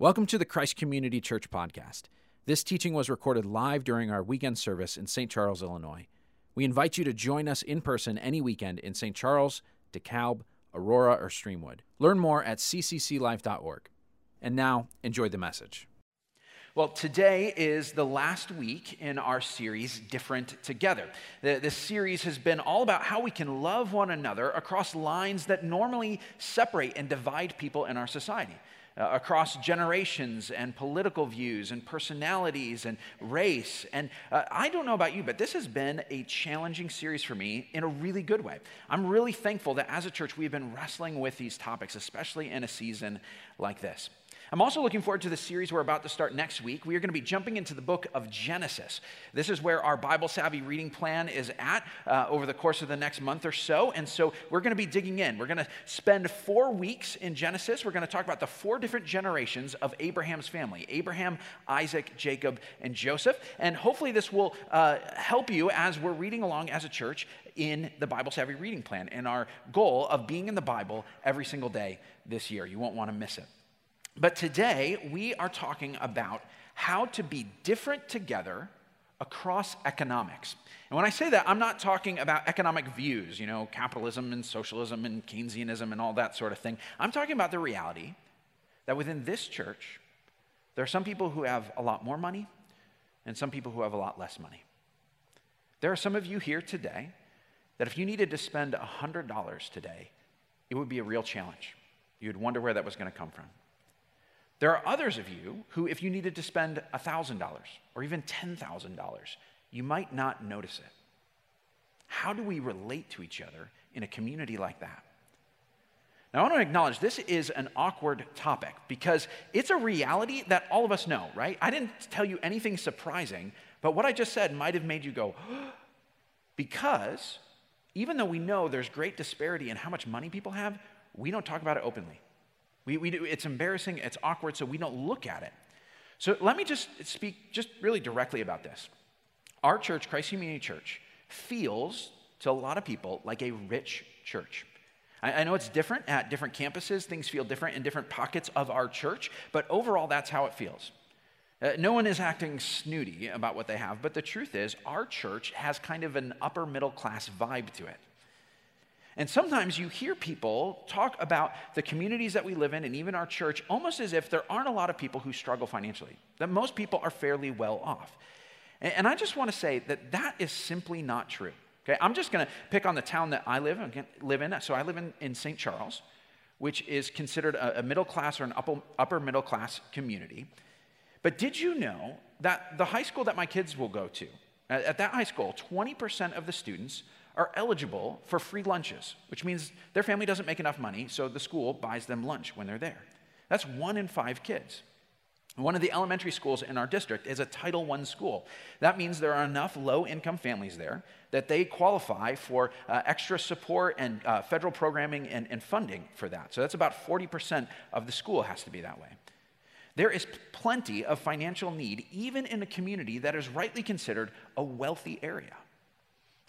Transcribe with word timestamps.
Welcome 0.00 0.26
to 0.26 0.38
the 0.38 0.44
Christ 0.44 0.76
Community 0.76 1.20
Church 1.20 1.50
podcast. 1.50 2.02
This 2.46 2.62
teaching 2.62 2.94
was 2.94 3.10
recorded 3.10 3.44
live 3.44 3.82
during 3.82 4.12
our 4.12 4.22
weekend 4.22 4.56
service 4.56 4.96
in 4.96 5.08
St. 5.08 5.28
Charles, 5.28 5.60
Illinois. 5.60 6.06
We 6.54 6.64
invite 6.64 6.98
you 6.98 7.02
to 7.02 7.12
join 7.12 7.48
us 7.48 7.62
in 7.62 7.80
person 7.80 8.16
any 8.16 8.40
weekend 8.40 8.78
in 8.78 8.94
St. 8.94 9.16
Charles, 9.16 9.60
DeKalb, 9.92 10.42
Aurora, 10.72 11.14
or 11.14 11.28
Streamwood. 11.28 11.80
Learn 11.98 12.20
more 12.20 12.44
at 12.44 12.58
ccclife.org. 12.58 13.88
And 14.40 14.54
now, 14.54 14.86
enjoy 15.02 15.30
the 15.30 15.36
message. 15.36 15.88
Well, 16.76 16.90
today 16.90 17.52
is 17.56 17.90
the 17.90 18.06
last 18.06 18.52
week 18.52 19.00
in 19.00 19.18
our 19.18 19.40
series, 19.40 19.98
Different 19.98 20.62
Together. 20.62 21.08
The, 21.42 21.58
this 21.60 21.74
series 21.74 22.22
has 22.22 22.38
been 22.38 22.60
all 22.60 22.84
about 22.84 23.02
how 23.02 23.18
we 23.18 23.32
can 23.32 23.62
love 23.62 23.92
one 23.92 24.12
another 24.12 24.50
across 24.50 24.94
lines 24.94 25.46
that 25.46 25.64
normally 25.64 26.20
separate 26.38 26.92
and 26.94 27.08
divide 27.08 27.58
people 27.58 27.86
in 27.86 27.96
our 27.96 28.06
society 28.06 28.54
uh, 28.98 29.10
across 29.12 29.56
generations 29.56 30.50
and 30.50 30.74
political 30.74 31.26
views 31.26 31.70
and 31.70 31.84
personalities 31.84 32.84
and 32.84 32.96
race. 33.20 33.86
And 33.92 34.10
uh, 34.32 34.42
I 34.50 34.68
don't 34.68 34.86
know 34.86 34.94
about 34.94 35.14
you, 35.14 35.22
but 35.22 35.38
this 35.38 35.52
has 35.52 35.68
been 35.68 36.02
a 36.10 36.24
challenging 36.24 36.90
series 36.90 37.22
for 37.22 37.34
me 37.34 37.68
in 37.72 37.84
a 37.84 37.86
really 37.86 38.22
good 38.22 38.42
way. 38.42 38.58
I'm 38.90 39.06
really 39.06 39.32
thankful 39.32 39.74
that 39.74 39.88
as 39.88 40.06
a 40.06 40.10
church, 40.10 40.36
we've 40.36 40.50
been 40.50 40.74
wrestling 40.74 41.20
with 41.20 41.38
these 41.38 41.56
topics, 41.56 41.94
especially 41.94 42.50
in 42.50 42.64
a 42.64 42.68
season 42.68 43.20
like 43.58 43.80
this. 43.80 44.10
I'm 44.50 44.62
also 44.62 44.80
looking 44.80 45.02
forward 45.02 45.20
to 45.22 45.28
the 45.28 45.36
series 45.36 45.70
we're 45.70 45.80
about 45.80 46.02
to 46.04 46.08
start 46.08 46.34
next 46.34 46.62
week. 46.62 46.86
We 46.86 46.96
are 46.96 47.00
going 47.00 47.10
to 47.10 47.12
be 47.12 47.20
jumping 47.20 47.58
into 47.58 47.74
the 47.74 47.82
book 47.82 48.06
of 48.14 48.30
Genesis. 48.30 49.02
This 49.34 49.50
is 49.50 49.62
where 49.62 49.82
our 49.84 49.98
Bible 49.98 50.26
Savvy 50.26 50.62
reading 50.62 50.88
plan 50.88 51.28
is 51.28 51.52
at 51.58 51.86
uh, 52.06 52.24
over 52.30 52.46
the 52.46 52.54
course 52.54 52.80
of 52.80 52.88
the 52.88 52.96
next 52.96 53.20
month 53.20 53.44
or 53.44 53.52
so. 53.52 53.90
And 53.90 54.08
so 54.08 54.32
we're 54.48 54.62
going 54.62 54.70
to 54.70 54.76
be 54.76 54.86
digging 54.86 55.18
in. 55.18 55.36
We're 55.36 55.48
going 55.48 55.58
to 55.58 55.66
spend 55.84 56.30
four 56.30 56.72
weeks 56.72 57.16
in 57.16 57.34
Genesis. 57.34 57.84
We're 57.84 57.90
going 57.90 58.06
to 58.06 58.10
talk 58.10 58.24
about 58.24 58.40
the 58.40 58.46
four 58.46 58.78
different 58.78 59.04
generations 59.04 59.74
of 59.74 59.94
Abraham's 60.00 60.48
family 60.48 60.86
Abraham, 60.88 61.36
Isaac, 61.66 62.12
Jacob, 62.16 62.58
and 62.80 62.94
Joseph. 62.94 63.38
And 63.58 63.76
hopefully, 63.76 64.12
this 64.12 64.32
will 64.32 64.54
uh, 64.70 64.96
help 65.14 65.50
you 65.50 65.70
as 65.70 65.98
we're 65.98 66.12
reading 66.12 66.42
along 66.42 66.70
as 66.70 66.86
a 66.86 66.88
church 66.88 67.28
in 67.54 67.90
the 67.98 68.06
Bible 68.06 68.32
Savvy 68.32 68.54
reading 68.54 68.80
plan 68.80 69.10
and 69.10 69.28
our 69.28 69.46
goal 69.74 70.06
of 70.08 70.26
being 70.26 70.48
in 70.48 70.54
the 70.54 70.62
Bible 70.62 71.04
every 71.22 71.44
single 71.44 71.68
day 71.68 71.98
this 72.24 72.50
year. 72.50 72.64
You 72.64 72.78
won't 72.78 72.94
want 72.94 73.10
to 73.10 73.14
miss 73.14 73.36
it. 73.36 73.44
But 74.20 74.34
today, 74.34 75.08
we 75.12 75.34
are 75.34 75.48
talking 75.48 75.96
about 76.00 76.42
how 76.74 77.06
to 77.06 77.22
be 77.22 77.46
different 77.62 78.08
together 78.08 78.68
across 79.20 79.76
economics. 79.84 80.56
And 80.90 80.96
when 80.96 81.04
I 81.04 81.10
say 81.10 81.30
that, 81.30 81.48
I'm 81.48 81.58
not 81.58 81.78
talking 81.78 82.18
about 82.18 82.46
economic 82.46 82.88
views, 82.88 83.38
you 83.38 83.46
know, 83.46 83.68
capitalism 83.70 84.32
and 84.32 84.44
socialism 84.44 85.04
and 85.04 85.24
Keynesianism 85.26 85.92
and 85.92 86.00
all 86.00 86.12
that 86.14 86.36
sort 86.36 86.52
of 86.52 86.58
thing. 86.58 86.78
I'm 86.98 87.12
talking 87.12 87.32
about 87.32 87.50
the 87.50 87.58
reality 87.58 88.14
that 88.86 88.96
within 88.96 89.24
this 89.24 89.46
church, 89.46 90.00
there 90.74 90.82
are 90.82 90.88
some 90.88 91.04
people 91.04 91.30
who 91.30 91.42
have 91.42 91.70
a 91.76 91.82
lot 91.82 92.04
more 92.04 92.16
money 92.16 92.46
and 93.26 93.36
some 93.36 93.50
people 93.50 93.72
who 93.72 93.82
have 93.82 93.92
a 93.92 93.96
lot 93.96 94.18
less 94.18 94.38
money. 94.38 94.62
There 95.80 95.92
are 95.92 95.96
some 95.96 96.16
of 96.16 96.26
you 96.26 96.38
here 96.38 96.62
today 96.62 97.10
that 97.78 97.86
if 97.86 97.98
you 97.98 98.06
needed 98.06 98.30
to 98.30 98.38
spend 98.38 98.74
$100 98.74 99.70
today, 99.70 100.10
it 100.70 100.74
would 100.74 100.88
be 100.88 100.98
a 100.98 101.04
real 101.04 101.22
challenge. 101.22 101.76
You'd 102.20 102.36
wonder 102.36 102.60
where 102.60 102.74
that 102.74 102.84
was 102.84 102.96
going 102.96 103.10
to 103.10 103.16
come 103.16 103.30
from. 103.30 103.44
There 104.60 104.76
are 104.76 104.82
others 104.86 105.18
of 105.18 105.28
you 105.28 105.64
who, 105.70 105.86
if 105.86 106.02
you 106.02 106.10
needed 106.10 106.34
to 106.36 106.42
spend 106.42 106.82
$1,000 106.92 107.42
or 107.94 108.02
even 108.02 108.22
$10,000, 108.22 108.98
you 109.70 109.82
might 109.82 110.12
not 110.12 110.44
notice 110.44 110.80
it. 110.80 110.92
How 112.06 112.32
do 112.32 112.42
we 112.42 112.58
relate 112.58 113.08
to 113.10 113.22
each 113.22 113.40
other 113.40 113.70
in 113.94 114.02
a 114.02 114.06
community 114.06 114.56
like 114.56 114.80
that? 114.80 115.04
Now, 116.34 116.40
I 116.40 116.42
want 116.42 116.54
to 116.56 116.60
acknowledge 116.60 116.98
this 116.98 117.18
is 117.20 117.50
an 117.50 117.68
awkward 117.74 118.24
topic 118.34 118.74
because 118.86 119.28
it's 119.52 119.70
a 119.70 119.76
reality 119.76 120.42
that 120.48 120.64
all 120.70 120.84
of 120.84 120.92
us 120.92 121.06
know, 121.06 121.28
right? 121.34 121.56
I 121.62 121.70
didn't 121.70 121.90
tell 122.10 122.24
you 122.24 122.38
anything 122.42 122.76
surprising, 122.76 123.52
but 123.80 123.94
what 123.94 124.04
I 124.04 124.12
just 124.12 124.32
said 124.32 124.54
might 124.54 124.74
have 124.74 124.84
made 124.84 125.04
you 125.04 125.12
go, 125.12 125.34
because 126.56 127.38
even 127.94 128.16
though 128.16 128.26
we 128.26 128.38
know 128.38 128.68
there's 128.68 128.88
great 128.88 129.16
disparity 129.16 129.70
in 129.70 129.76
how 129.76 129.88
much 129.88 130.06
money 130.06 130.28
people 130.28 130.52
have, 130.52 130.78
we 131.16 131.30
don't 131.30 131.46
talk 131.46 131.62
about 131.62 131.76
it 131.76 131.82
openly. 131.84 132.20
We, 132.88 132.96
we 132.96 133.10
do, 133.10 133.24
it's 133.24 133.44
embarrassing, 133.44 133.98
it's 133.98 134.16
awkward, 134.22 134.56
so 134.56 134.64
we 134.64 134.78
don't 134.78 135.06
look 135.06 135.26
at 135.26 135.42
it. 135.42 135.52
So 136.16 136.38
let 136.40 136.56
me 136.56 136.64
just 136.64 136.88
speak 137.04 137.52
just 137.52 137.68
really 137.82 138.00
directly 138.00 138.40
about 138.40 138.62
this. 138.62 138.88
Our 139.62 139.76
church, 139.76 140.08
Christ 140.08 140.30
Community 140.30 140.58
Church, 140.58 141.02
feels 141.28 142.08
to 142.40 142.50
a 142.50 142.52
lot 142.52 142.78
of 142.78 142.86
people 142.86 143.20
like 143.24 143.42
a 143.42 143.50
rich 143.50 144.06
church. 144.24 144.64
I, 145.22 145.32
I 145.32 145.44
know 145.44 145.52
it's 145.54 145.68
different 145.68 146.04
at 146.08 146.30
different 146.30 146.54
campuses, 146.54 147.04
things 147.04 147.28
feel 147.28 147.44
different 147.44 147.76
in 147.76 147.82
different 147.82 148.08
pockets 148.08 148.48
of 148.56 148.70
our 148.70 148.88
church, 148.88 149.30
but 149.52 149.66
overall, 149.68 150.06
that's 150.06 150.30
how 150.30 150.46
it 150.46 150.54
feels. 150.54 150.92
Uh, 151.60 151.72
no 151.78 151.92
one 151.92 152.06
is 152.06 152.20
acting 152.20 152.58
snooty 152.58 153.28
about 153.28 153.54
what 153.54 153.66
they 153.66 153.76
have, 153.76 154.00
but 154.00 154.14
the 154.14 154.22
truth 154.22 154.54
is, 154.54 154.76
our 154.86 155.04
church 155.04 155.50
has 155.50 155.78
kind 155.78 156.04
of 156.04 156.16
an 156.16 156.32
upper 156.40 156.64
middle 156.64 156.92
class 156.92 157.28
vibe 157.38 157.70
to 157.72 157.84
it. 157.84 157.98
And 159.18 159.28
sometimes 159.28 159.76
you 159.76 159.88
hear 159.88 160.14
people 160.14 160.84
talk 160.86 161.16
about 161.18 161.52
the 161.74 161.82
communities 161.82 162.34
that 162.34 162.44
we 162.44 162.54
live 162.54 162.72
in 162.72 162.84
and 162.84 162.94
even 162.94 163.16
our 163.16 163.26
church 163.26 163.64
almost 163.68 163.98
as 163.98 164.12
if 164.12 164.30
there 164.30 164.44
aren't 164.48 164.68
a 164.68 164.72
lot 164.72 164.90
of 164.90 164.96
people 164.96 165.18
who 165.18 165.32
struggle 165.32 165.66
financially, 165.66 166.16
that 166.38 166.48
most 166.48 166.76
people 166.76 167.00
are 167.02 167.10
fairly 167.10 167.50
well 167.50 167.80
off. 167.82 168.16
And 168.80 169.08
I 169.08 169.16
just 169.16 169.36
want 169.36 169.50
to 169.50 169.56
say 169.56 169.80
that 169.88 170.12
that 170.12 170.36
is 170.38 170.52
simply 170.52 171.02
not 171.02 171.28
true. 171.28 171.50
Okay, 171.84 171.98
I'm 172.00 172.14
just 172.14 172.30
going 172.30 172.46
to 172.46 172.52
pick 172.70 172.86
on 172.86 172.94
the 172.94 173.02
town 173.02 173.30
that 173.30 173.42
I 173.44 173.58
live 173.58 173.80
in, 173.80 174.06
live 174.22 174.40
in. 174.40 174.54
So 174.60 174.74
I 174.74 174.82
live 174.82 174.96
in, 174.96 175.12
in 175.20 175.34
St. 175.34 175.58
Charles, 175.58 176.02
which 176.58 176.86
is 176.86 177.10
considered 177.10 177.56
a, 177.56 177.80
a 177.80 177.82
middle 177.82 178.04
class 178.04 178.40
or 178.40 178.44
an 178.44 178.52
upper, 178.56 178.80
upper 179.00 179.18
middle 179.18 179.42
class 179.42 179.80
community. 179.90 180.46
But 181.24 181.38
did 181.38 181.58
you 181.58 181.74
know 181.74 182.18
that 182.40 182.78
the 182.78 182.84
high 182.84 183.02
school 183.02 183.24
that 183.24 183.34
my 183.34 183.46
kids 183.46 183.76
will 183.76 183.88
go 183.88 184.06
to, 184.06 184.28
at, 184.70 184.84
at 184.84 184.98
that 184.98 185.10
high 185.10 185.24
school, 185.24 185.56
20% 185.72 186.34
of 186.34 186.46
the 186.46 186.52
students 186.52 187.02
are 187.38 187.50
eligible 187.54 188.20
for 188.26 188.38
free 188.38 188.64
lunches, 188.64 189.14
which 189.30 189.44
means 189.44 189.72
their 189.94 190.02
family 190.02 190.26
doesn't 190.26 190.44
make 190.44 190.60
enough 190.60 190.78
money, 190.78 191.06
so 191.08 191.28
the 191.28 191.40
school 191.40 191.72
buys 191.72 192.04
them 192.04 192.24
lunch 192.24 192.56
when 192.56 192.66
they're 192.66 192.78
there. 192.78 193.00
That's 193.48 193.64
one 193.64 193.96
in 193.96 194.08
five 194.08 194.42
kids. 194.42 194.82
One 195.56 195.74
of 195.74 195.80
the 195.80 195.90
elementary 195.90 196.30
schools 196.30 196.62
in 196.62 196.76
our 196.76 196.86
district 196.86 197.26
is 197.26 197.40
a 197.40 197.46
Title 197.46 197.90
I 197.90 198.02
school. 198.04 198.46
That 198.80 198.98
means 198.98 199.18
there 199.18 199.34
are 199.34 199.44
enough 199.44 199.76
low 199.76 200.06
income 200.06 200.36
families 200.36 200.76
there 200.76 201.02
that 201.30 201.48
they 201.48 201.64
qualify 201.64 202.34
for 202.34 202.70
uh, 202.88 203.02
extra 203.06 203.38
support 203.38 203.96
and 203.98 204.20
uh, 204.24 204.42
federal 204.42 204.72
programming 204.72 205.26
and, 205.28 205.46
and 205.50 205.62
funding 205.62 206.04
for 206.14 206.28
that. 206.28 206.54
So 206.54 206.60
that's 206.60 206.74
about 206.74 207.06
40% 207.06 207.66
of 207.92 208.06
the 208.06 208.12
school 208.12 208.42
has 208.42 208.62
to 208.64 208.70
be 208.70 208.82
that 208.82 209.00
way. 209.00 209.08
There 209.96 210.10
is 210.10 210.26
plenty 210.52 211.04
of 211.04 211.18
financial 211.18 211.72
need, 211.72 212.06
even 212.12 212.46
in 212.46 212.62
a 212.62 212.66
community 212.66 213.18
that 213.18 213.34
is 213.34 213.48
rightly 213.48 213.82
considered 213.82 214.30
a 214.56 214.62
wealthy 214.62 215.18
area. 215.22 215.56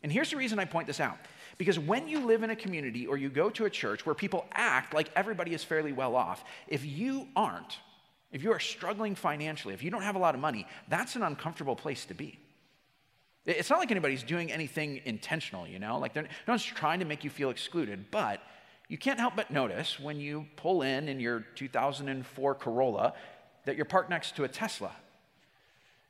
And 0.04 0.12
here's 0.12 0.32
the 0.32 0.38
reason 0.38 0.60
I 0.60 0.66
point 0.66 0.88
this 0.88 1.00
out. 1.00 1.18
Because 1.58 1.78
when 1.78 2.08
you 2.08 2.26
live 2.26 2.44
in 2.44 2.52
a 2.52 2.56
community 2.56 3.06
or 3.06 3.18
you 3.18 3.30
go 3.30 3.50
to 3.50 3.66
a 3.66 3.70
church 3.70 4.06
where 4.06 4.16
people 4.16 4.46
act 4.54 4.94
like 4.94 5.10
everybody 5.16 5.54
is 5.54 5.64
fairly 5.64 5.92
well 5.92 6.16
off, 6.16 6.44
if 6.68 6.86
you 6.86 7.28
aren't, 7.36 7.78
if 8.32 8.44
you 8.44 8.52
are 8.52 8.60
struggling 8.60 9.14
financially, 9.16 9.74
if 9.74 9.84
you 9.84 9.92
don't 9.92 10.04
have 10.04 10.16
a 10.16 10.20
lot 10.20 10.36
of 10.36 10.42
money, 10.42 10.66
that's 10.88 11.16
an 11.16 11.24
uncomfortable 11.24 11.76
place 11.76 12.06
to 12.06 12.14
be. 12.14 12.40
It's 13.46 13.70
not 13.70 13.80
like 13.80 13.92
anybody's 13.92 14.24
doing 14.24 14.52
anything 14.52 15.02
intentional, 15.06 15.68
you 15.68 15.80
know? 15.80 15.98
Like 15.98 16.14
they're 16.14 16.24
no 16.24 16.54
one's 16.54 16.64
trying 16.64 17.00
to 17.00 17.06
make 17.06 17.24
you 17.24 17.30
feel 17.30 17.50
excluded, 17.50 18.06
but 18.12 18.42
you 18.88 18.98
can't 18.98 19.20
help 19.20 19.36
but 19.36 19.52
notice 19.52 20.00
when 20.00 20.20
you 20.20 20.46
pull 20.56 20.82
in 20.82 21.10
in 21.10 21.20
your 21.20 21.46
2004 21.56 22.56
Corolla 22.56 23.14
that 23.66 23.76
you're 23.76 23.86
parked 23.86 24.10
next 24.10 24.36
to 24.36 24.44
a 24.44 24.48
Tesla 24.48 24.92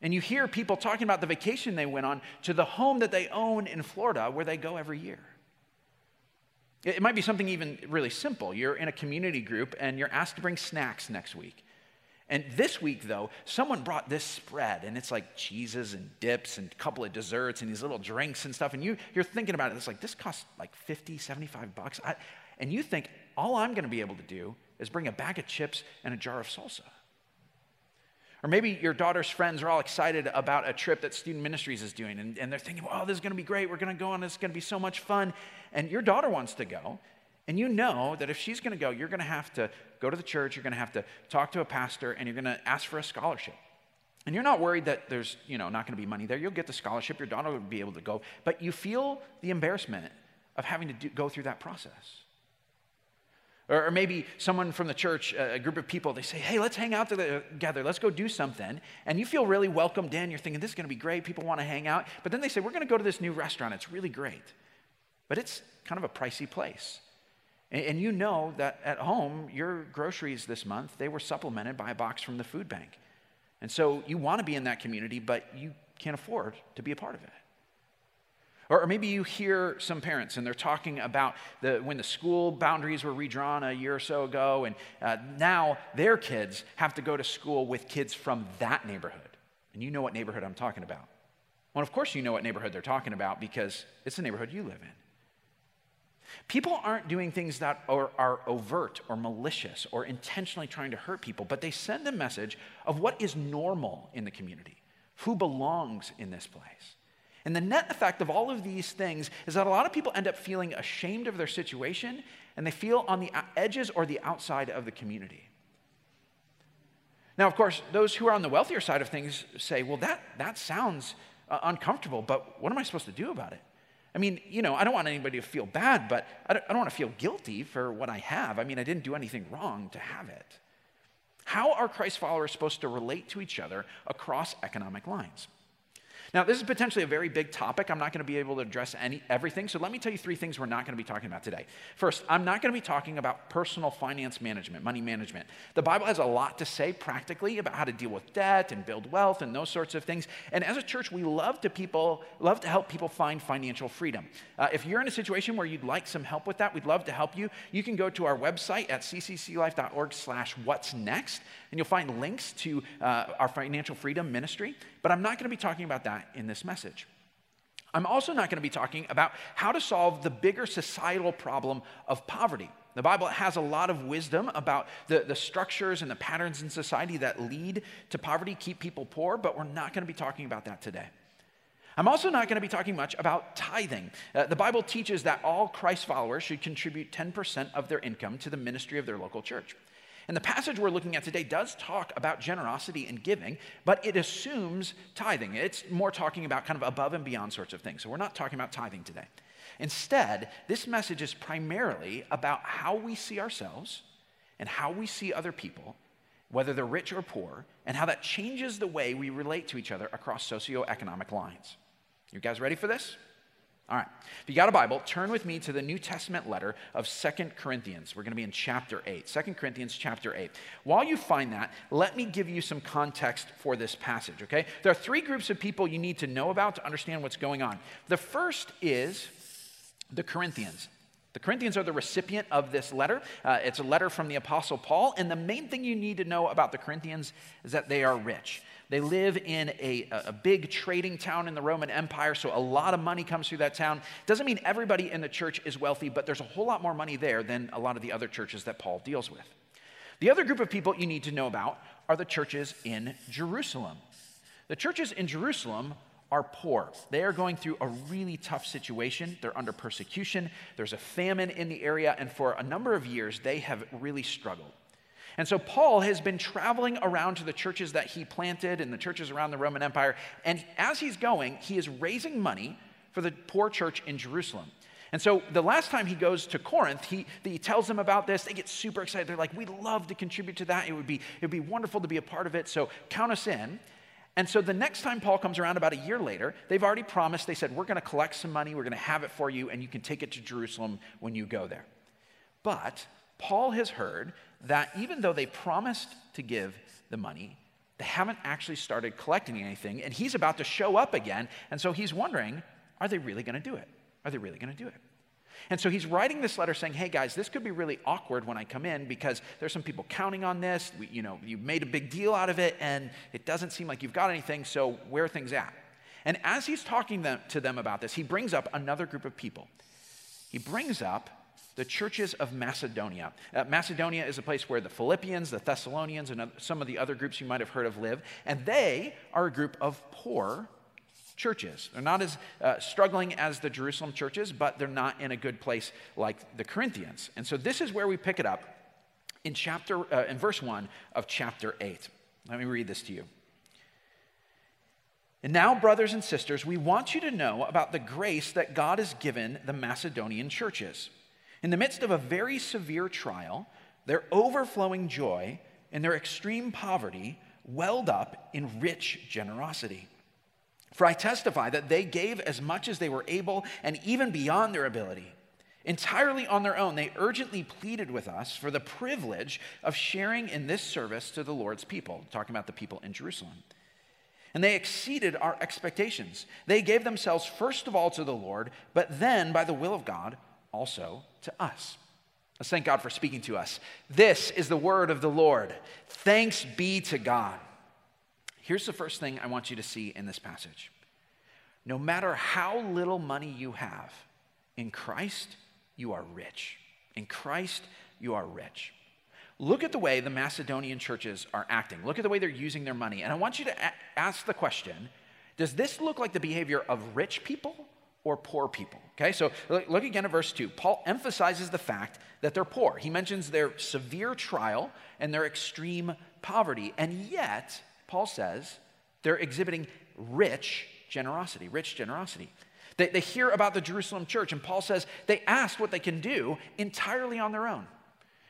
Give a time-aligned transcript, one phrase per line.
[0.02, 3.12] and you hear people talking about the vacation they went on to the home that
[3.12, 5.20] they own in Florida where they go every year.
[6.86, 8.54] It might be something even really simple.
[8.54, 11.66] You're in a community group and you're asked to bring snacks next week.
[12.30, 16.72] And this week, though, someone brought this spread, and it's like cheeses and dips and
[16.72, 18.76] a couple of desserts and these little drinks and stuff.
[18.76, 22.00] And you, you're thinking about it, it's like, this costs like 50, 75 bucks.
[22.06, 22.16] I,
[22.60, 25.40] and you think, all I'm going to be able to do is bring a bag
[25.40, 26.82] of chips and a jar of salsa.
[28.44, 31.92] Or maybe your daughter's friends are all excited about a trip that Student Ministries is
[31.92, 33.70] doing, and, and they're thinking, oh, this is going to be great.
[33.70, 34.22] We're going to go on.
[34.22, 35.34] This is going to be so much fun.
[35.74, 37.00] And your daughter wants to go.
[37.48, 39.70] And you know that if she's going to go, you're going to have to
[40.00, 42.36] go to the church, you're going to have to talk to a pastor, and you're
[42.36, 43.56] going to ask for a scholarship.
[44.26, 46.38] And you're not worried that there's, you know, not going to be money there.
[46.38, 48.22] You'll get the scholarship, your daughter will be able to go.
[48.44, 50.12] But you feel the embarrassment
[50.56, 52.22] of having to do, go through that process.
[53.70, 56.76] Or, or maybe someone from the church, a group of people, they say, hey, let's
[56.76, 58.82] hang out together, let's go do something.
[59.06, 60.32] And you feel really welcomed in.
[60.32, 61.24] You're thinking, this is going to be great.
[61.24, 62.08] People want to hang out.
[62.24, 63.74] But then they say, we're going to go to this new restaurant.
[63.74, 64.44] It's really great.
[65.28, 67.00] But it's kind of a pricey place.
[67.72, 71.92] And, and you know that at home, your groceries this month, they were supplemented by
[71.92, 72.98] a box from the food bank.
[73.62, 76.92] And so you want to be in that community, but you can't afford to be
[76.92, 77.30] a part of it.
[78.70, 83.04] Or, maybe you hear some parents and they're talking about the, when the school boundaries
[83.04, 87.18] were redrawn a year or so ago, and uh, now their kids have to go
[87.18, 89.22] to school with kids from that neighborhood.
[89.74, 91.08] And you know what neighborhood I'm talking about.
[91.74, 94.62] Well, of course, you know what neighborhood they're talking about because it's the neighborhood you
[94.62, 94.90] live in.
[96.48, 101.22] People aren't doing things that are, are, overt or malicious or intentionally trying to hurt
[101.22, 102.56] people, but they send a message
[102.86, 104.78] of what is normal in the community,
[105.18, 106.96] who belongs in this place.
[107.50, 110.12] And the net effect of all of these things is that a lot of people
[110.14, 112.22] end up feeling ashamed of their situation
[112.56, 115.50] and they feel on the edges or the outside of the community.
[117.40, 120.22] Now, of course, those who are on the wealthier side of things say, well, that,
[120.38, 121.16] that sounds
[121.50, 123.62] uh, uncomfortable, but what am I supposed to do about it?
[124.14, 126.74] I mean, you know, I don't want anybody to feel bad, but I don't, I
[126.74, 128.60] don't want to feel guilty for what I have.
[128.60, 130.60] I mean, I didn't do anything wrong to have it.
[131.46, 135.48] How are Christ followers supposed to relate to each other across economic lines?
[136.34, 137.90] Now, this is potentially a very big topic.
[137.90, 140.18] I'm not going to be able to address any, everything, so let me tell you
[140.18, 141.66] three things we're not going to be talking about today.
[141.96, 145.48] First, I'm not going to be talking about personal finance management, money management.
[145.74, 148.86] The Bible has a lot to say practically about how to deal with debt and
[148.86, 150.28] build wealth and those sorts of things.
[150.52, 154.28] And as a church, we love to people love to help people find financial freedom.
[154.58, 157.06] Uh, if you're in a situation where you'd like some help with that, we'd love
[157.06, 157.50] to help you.
[157.72, 161.42] You can go to our website at ccclife.org/slash what's next,
[161.72, 164.76] and you'll find links to uh, our financial freedom ministry.
[165.02, 167.08] But I'm not going to be talking about that in this message.
[167.94, 171.82] I'm also not going to be talking about how to solve the bigger societal problem
[172.08, 172.70] of poverty.
[172.96, 176.70] The Bible has a lot of wisdom about the, the structures and the patterns in
[176.70, 180.46] society that lead to poverty, keep people poor, but we're not going to be talking
[180.46, 181.08] about that today.
[181.98, 184.12] I'm also not going to be talking much about tithing.
[184.34, 188.50] Uh, the Bible teaches that all Christ followers should contribute 10% of their income to
[188.50, 189.76] the ministry of their local church.
[190.30, 194.16] And the passage we're looking at today does talk about generosity and giving, but it
[194.16, 195.56] assumes tithing.
[195.56, 198.04] It's more talking about kind of above and beyond sorts of things.
[198.04, 199.26] So we're not talking about tithing today.
[199.80, 204.04] Instead, this message is primarily about how we see ourselves
[204.60, 205.96] and how we see other people,
[206.52, 209.92] whether they're rich or poor, and how that changes the way we relate to each
[209.92, 211.76] other across socioeconomic lines.
[212.32, 213.18] You guys ready for this?
[213.90, 214.08] All right.
[214.44, 217.56] If you got a Bible, turn with me to the New Testament letter of Second
[217.56, 218.16] Corinthians.
[218.16, 219.26] We're going to be in chapter 8.
[219.26, 220.52] 2 Corinthians chapter 8.
[220.84, 224.68] While you find that, let me give you some context for this passage, okay?
[224.84, 227.64] There are three groups of people you need to know about to understand what's going
[227.64, 227.80] on.
[228.10, 229.28] The first is
[230.14, 230.88] the Corinthians.
[231.40, 233.22] The Corinthians are the recipient of this letter.
[233.46, 235.14] Uh, it's a letter from the Apostle Paul.
[235.18, 237.32] And the main thing you need to know about the Corinthians
[237.64, 238.62] is that they are rich.
[238.90, 242.94] They live in a, a big trading town in the Roman Empire, so a lot
[242.94, 244.02] of money comes through that town.
[244.26, 247.16] Doesn't mean everybody in the church is wealthy, but there's a whole lot more money
[247.16, 249.48] there than a lot of the other churches that Paul deals with.
[250.20, 251.78] The other group of people you need to know about
[252.10, 253.98] are the churches in Jerusalem.
[254.68, 255.94] The churches in Jerusalem
[256.32, 256.92] are poor.
[257.10, 259.38] They are going through a really tough situation.
[259.42, 260.50] They're under persecution.
[260.78, 264.24] There's a famine in the area, and for a number of years, they have really
[264.24, 264.72] struggled.
[265.38, 268.98] And so Paul has been traveling around to the churches that he planted and the
[268.98, 270.16] churches around the Roman Empire.
[270.44, 272.78] And as he's going, he is raising money
[273.14, 274.70] for the poor church in Jerusalem.
[275.12, 278.44] And so the last time he goes to Corinth, he, he tells them about this.
[278.44, 279.28] They get super excited.
[279.28, 280.88] They're like, we'd love to contribute to that.
[280.88, 282.68] It would, be, it would be wonderful to be a part of it.
[282.68, 283.80] So count us in.
[284.40, 287.46] And so the next time Paul comes around, about a year later, they've already promised,
[287.46, 289.70] they said, We're going to collect some money, we're going to have it for you,
[289.70, 291.84] and you can take it to Jerusalem when you go there.
[292.64, 293.06] But
[293.38, 294.32] Paul has heard
[294.64, 296.74] that even though they promised to give
[297.10, 297.58] the money,
[297.98, 301.50] they haven't actually started collecting anything, and he's about to show up again.
[301.70, 302.64] And so he's wondering,
[303.02, 303.90] are they really going to do it?
[304.24, 304.96] Are they really going to do it?
[305.70, 308.58] And so he's writing this letter saying, hey guys, this could be really awkward when
[308.58, 310.92] I come in because there's some people counting on this.
[311.00, 313.88] We, you know, you've made a big deal out of it and it doesn't seem
[313.88, 315.74] like you've got anything, so where are things at?
[316.26, 319.36] And as he's talking them, to them about this, he brings up another group of
[319.36, 319.68] people.
[320.50, 321.30] He brings up
[321.76, 323.32] the churches of Macedonia.
[323.56, 327.16] Uh, Macedonia is a place where the Philippians, the Thessalonians, and some of the other
[327.16, 330.68] groups you might have heard of live, and they are a group of poor
[331.40, 331.90] churches.
[331.94, 335.62] They're not as uh, struggling as the Jerusalem churches, but they're not in a good
[335.62, 337.30] place like the Corinthians.
[337.38, 338.62] And so this is where we pick it up
[339.46, 342.10] in chapter uh, in verse 1 of chapter 8.
[342.50, 343.24] Let me read this to you.
[345.42, 349.00] And now, brothers and sisters, we want you to know about the grace that God
[349.00, 351.10] has given the Macedonian churches.
[351.64, 353.66] In the midst of a very severe trial,
[354.06, 355.58] their overflowing joy
[355.94, 360.10] and their extreme poverty welled up in rich generosity.
[360.94, 364.74] For I testify that they gave as much as they were able and even beyond
[364.74, 365.34] their ability.
[365.86, 370.68] Entirely on their own, they urgently pleaded with us for the privilege of sharing in
[370.68, 373.64] this service to the Lord's people, talking about the people in Jerusalem.
[374.54, 376.46] And they exceeded our expectations.
[376.66, 380.06] They gave themselves first of all to the Lord, but then, by the will of
[380.06, 380.38] God,
[380.72, 381.98] also to us.
[382.60, 383.80] Let's thank God for speaking to us.
[384.10, 385.74] This is the word of the Lord.
[386.08, 387.58] Thanks be to God.
[388.70, 390.92] Here's the first thing I want you to see in this passage.
[391.88, 394.14] No matter how little money you have,
[394.78, 395.48] in Christ,
[395.96, 396.78] you are rich.
[397.16, 397.82] In Christ,
[398.20, 398.94] you are rich.
[399.58, 402.06] Look at the way the Macedonian churches are acting.
[402.06, 403.24] Look at the way they're using their money.
[403.24, 405.10] And I want you to a- ask the question
[405.58, 407.76] Does this look like the behavior of rich people
[408.24, 409.00] or poor people?
[409.20, 410.70] Okay, so look again at verse 2.
[410.70, 412.98] Paul emphasizes the fact that they're poor.
[412.98, 416.94] He mentions their severe trial and their extreme poverty.
[417.00, 418.80] And yet, Paul says
[419.22, 419.86] they're exhibiting
[420.18, 422.52] rich generosity, rich generosity.
[422.98, 426.20] They, they hear about the Jerusalem church, and Paul says they asked what they can
[426.20, 427.86] do entirely on their own.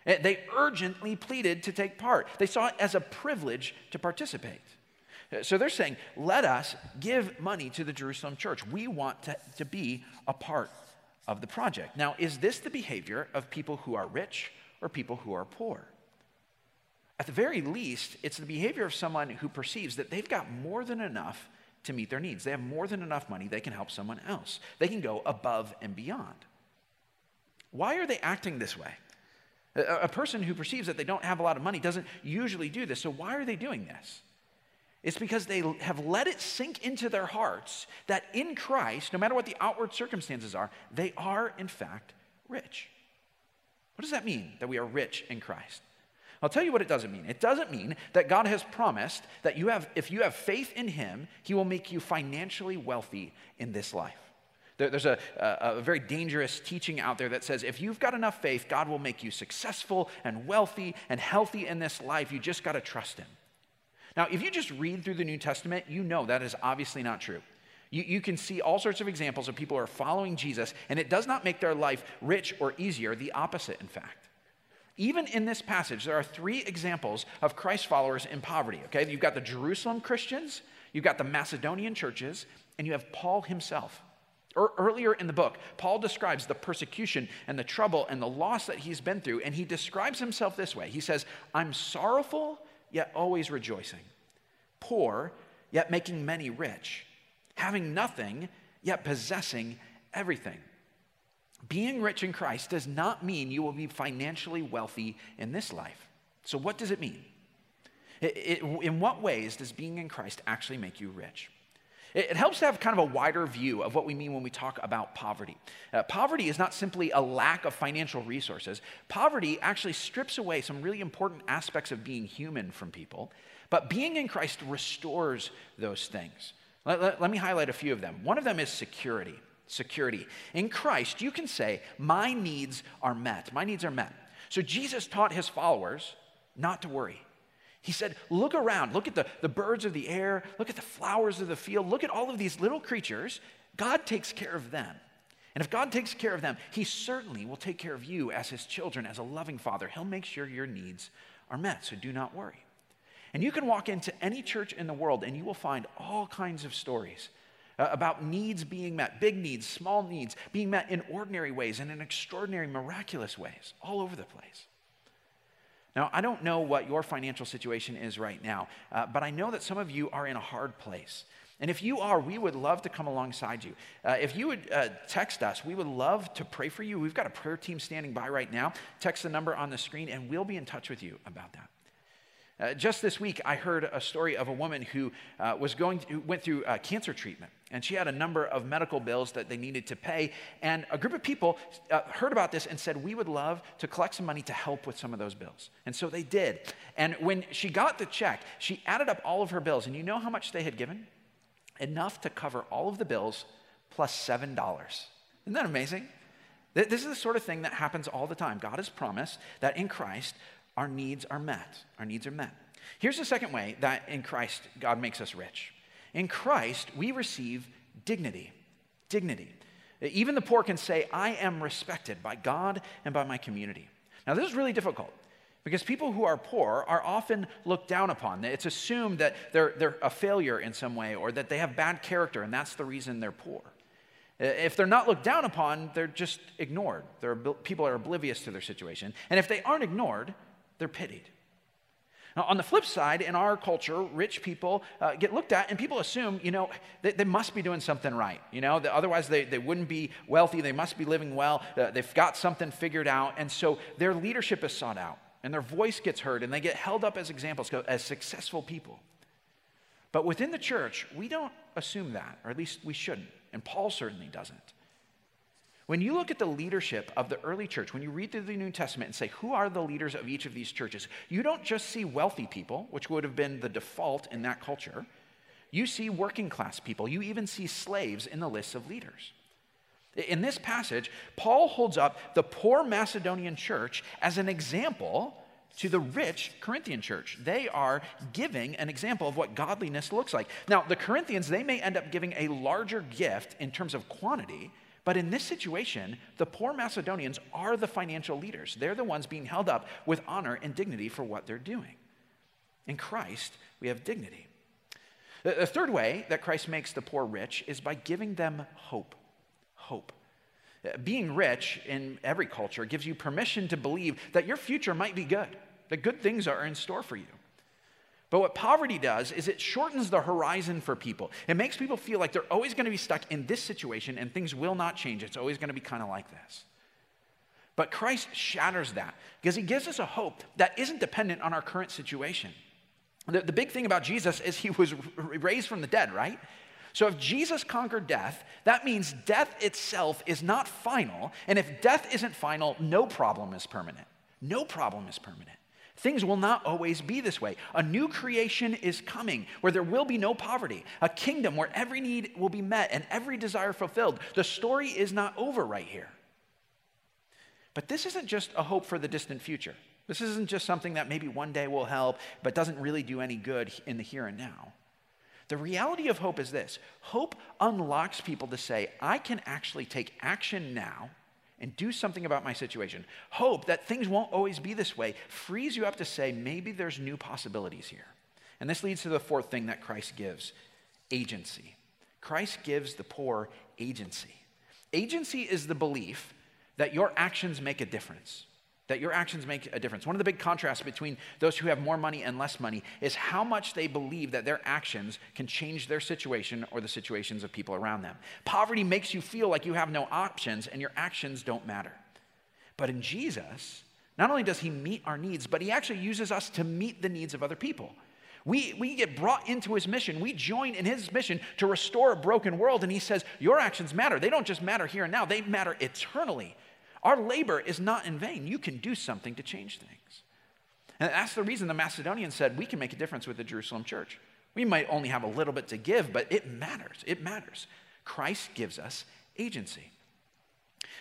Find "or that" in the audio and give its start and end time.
231.13-231.50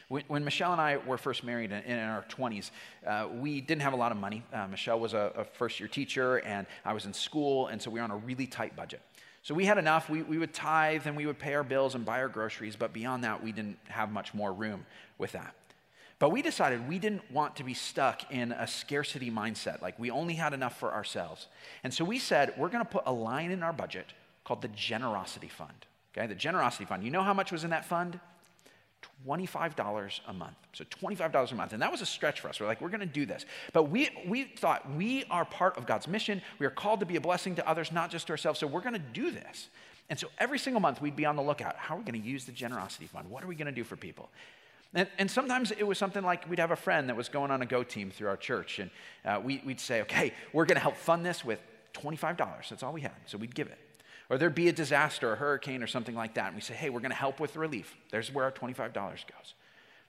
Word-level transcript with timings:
When, 0.09 0.43
Michelle 0.43 0.73
and 0.73 0.81
I 0.81 0.97
were 0.97 1.19
first 1.19 1.45
married 1.45 1.71
in, 1.71 1.83
in 1.83 1.99
our 1.99 2.25
20s, 2.31 2.71
uh, 3.07 3.29
we 3.31 3.61
didn't 3.61 3.83
have 3.83 3.93
a 3.93 3.97
lot 3.97 4.11
of 4.11 4.17
money. 4.17 4.43
Uh, 4.53 4.67
Michelle 4.67 4.99
was 4.99 5.13
a, 5.13 5.33
a 5.37 5.45
first 5.45 5.81
year 5.81 5.89
teacher, 5.89 6.37
and 6.39 6.67
I 6.83 6.95
was 6.95 7.05
in 7.05 7.13
school, 7.13 7.67
and 7.67 7.81
so 7.81 7.91
we 7.91 8.01
were 8.01 8.05
on 8.05 8.11
a 8.11 8.17
really 8.17 8.47
tight 8.47 8.75
budget. 8.75 9.03
So 9.43 9.55
we 9.55 9.67
had 9.67 9.77
enough. 9.77 10.09
We, 10.09 10.23
we 10.23 10.39
would 10.39 10.55
tithe 10.55 11.07
and 11.07 11.17
we 11.17 11.27
would 11.27 11.39
pay 11.39 11.55
our 11.55 11.63
bills 11.63 11.95
and 11.95 12.05
buy 12.05 12.21
our 12.21 12.29
groceries, 12.29 12.75
but 12.75 12.93
beyond 12.93 13.25
that, 13.25 13.43
we 13.43 13.53
didn't 13.53 13.79
have 13.89 14.11
much 14.11 14.33
more 14.33 14.53
room 14.53 14.87
with 15.19 15.33
that. 15.33 15.55
But 16.19 16.31
we 16.31 16.43
decided 16.43 16.89
we 16.89 16.99
didn't 16.99 17.31
want 17.31 17.57
to 17.57 17.65
be 17.65 17.75
stuck 17.75 18.33
in 18.33 18.51
a 18.53 18.67
scarcity 18.67 19.31
mindset, 19.31 19.81
like 19.81 19.99
we 19.99 20.11
only 20.11 20.35
had 20.35 20.53
enough 20.53 20.79
for 20.79 20.93
ourselves. 20.93 21.47
And 21.85 21.95
so 21.95 22.05
we 22.05 22.19
said, 22.19 22.55
we're 22.57 22.71
going 22.71 22.85
to 22.85 22.91
put 22.91 23.05
a 23.07 23.13
line 23.13 23.53
in 23.53 23.63
our 23.63 23.73
budget 23.73 24.07
called 24.43 24.63
the 24.63 24.69
Generosity 24.69 25.49
Fund. 25.49 25.87
Okay, 26.17 26.27
the 26.27 26.35
Generosity 26.35 26.87
Fund. 26.87 27.05
You 27.05 27.11
know 27.11 27.23
how 27.23 27.35
much 27.35 27.53
was 27.53 27.63
in 27.63 27.71
that 27.71 27.85
fund? 27.85 28.19
$25 29.27 30.21
a 30.27 30.33
month. 30.33 30.57
So 30.73 30.85
$25 30.85 31.53
a 31.53 31.55
month. 31.55 31.73
And 31.73 31.83
that 31.83 31.93
was 31.93 32.01
a 32.01 32.07
stretch 32.07 32.41
for 32.41 32.49
us. 32.49 32.61
We're 32.61 32.67
like, 32.67 32.81
we're 32.81 32.89
going 32.89 33.01
to 33.01 33.07
do 33.07 33.27
this. 33.27 33.45
But 33.73 33.85
we, 33.85 34.11
we 34.27 34.45
thought 34.45 34.91
we 34.93 35.25
are 35.31 35.45
part 35.45 35.77
of 35.77 35.87
God's 35.87 36.09
mission. 36.09 36.43
We 36.59 36.67
are 36.67 36.71
called 36.71 37.01
to 37.01 37.07
be 37.07 37.17
a 37.17 37.21
blessing 37.21 37.55
to 37.57 37.69
others, 37.69 37.93
not 37.93 38.11
just 38.11 38.27
to 38.29 38.33
ourselves. 38.33 38.59
So 38.59 38.67
we're 38.67 38.81
going 38.81 38.95
to 38.95 38.99
do 38.99 39.31
this. 39.31 39.69
And 40.11 40.19
so 40.19 40.29
every 40.39 40.59
single 40.59 40.81
month 40.81 41.01
we'd 41.01 41.17
be 41.17 41.27
on 41.27 41.37
the 41.37 41.43
lookout. 41.43 41.77
How 41.77 41.95
are 41.95 41.99
we 41.99 42.05
going 42.05 42.21
to 42.21 42.27
use 42.27 42.45
the 42.45 42.53
Generosity 42.53 43.07
Fund? 43.07 43.29
What 43.31 43.45
are 43.45 43.47
we 43.47 43.55
going 43.55 43.67
to 43.67 43.73
do 43.73 43.85
for 43.85 43.97
people? 43.97 44.31
And, 44.95 45.09
and, 45.19 45.31
sometimes 45.31 45.71
it 45.71 45.87
was 45.87 45.99
something 45.99 46.25
like 46.25 46.49
we'd 46.49 46.59
have 46.59 46.71
a 46.71 46.77
friend 46.77 47.11
that 47.11 47.17
was 47.17 47.29
going 47.29 47.51
on 47.51 47.61
a 47.61 47.67
go 47.67 47.83
team 47.83 48.11
through 48.11 48.29
our 48.29 48.39
church, 48.39 48.79
and 48.79 48.91
uh, 49.25 49.39
we, 49.43 49.61
would 49.67 49.81
say, 49.81 50.01
okay, 50.03 50.33
we're 50.55 50.65
going 50.65 50.77
to 50.77 50.83
help 50.83 50.97
fund 50.97 51.27
this 51.27 51.45
with 51.45 51.61
$25. 51.93 52.69
That's 52.69 52.83
all 52.83 52.95
we 52.95 53.03
had. 53.03 53.13
So 53.27 53.37
we'd 53.37 53.55
give 53.55 53.67
it. 53.67 53.79
Or 54.31 54.39
there'd 54.39 54.55
be 54.55 54.69
a 54.69 54.73
disaster, 54.73 55.33
a 55.33 55.37
hurricane, 55.37 55.83
or 55.83 55.87
something 55.87 56.15
like 56.15 56.35
that, 56.35 56.47
and 56.47 56.55
we 56.55 56.63
say, 56.63 56.75
hey, 56.75 56.89
we're 56.89 57.01
going 57.01 57.11
to 57.11 57.17
help 57.17 57.39
with 57.39 57.57
relief. 57.57 57.95
There's 58.11 58.33
where 58.33 58.45
our 58.45 58.53
$25 58.53 58.95
goes. 58.95 59.55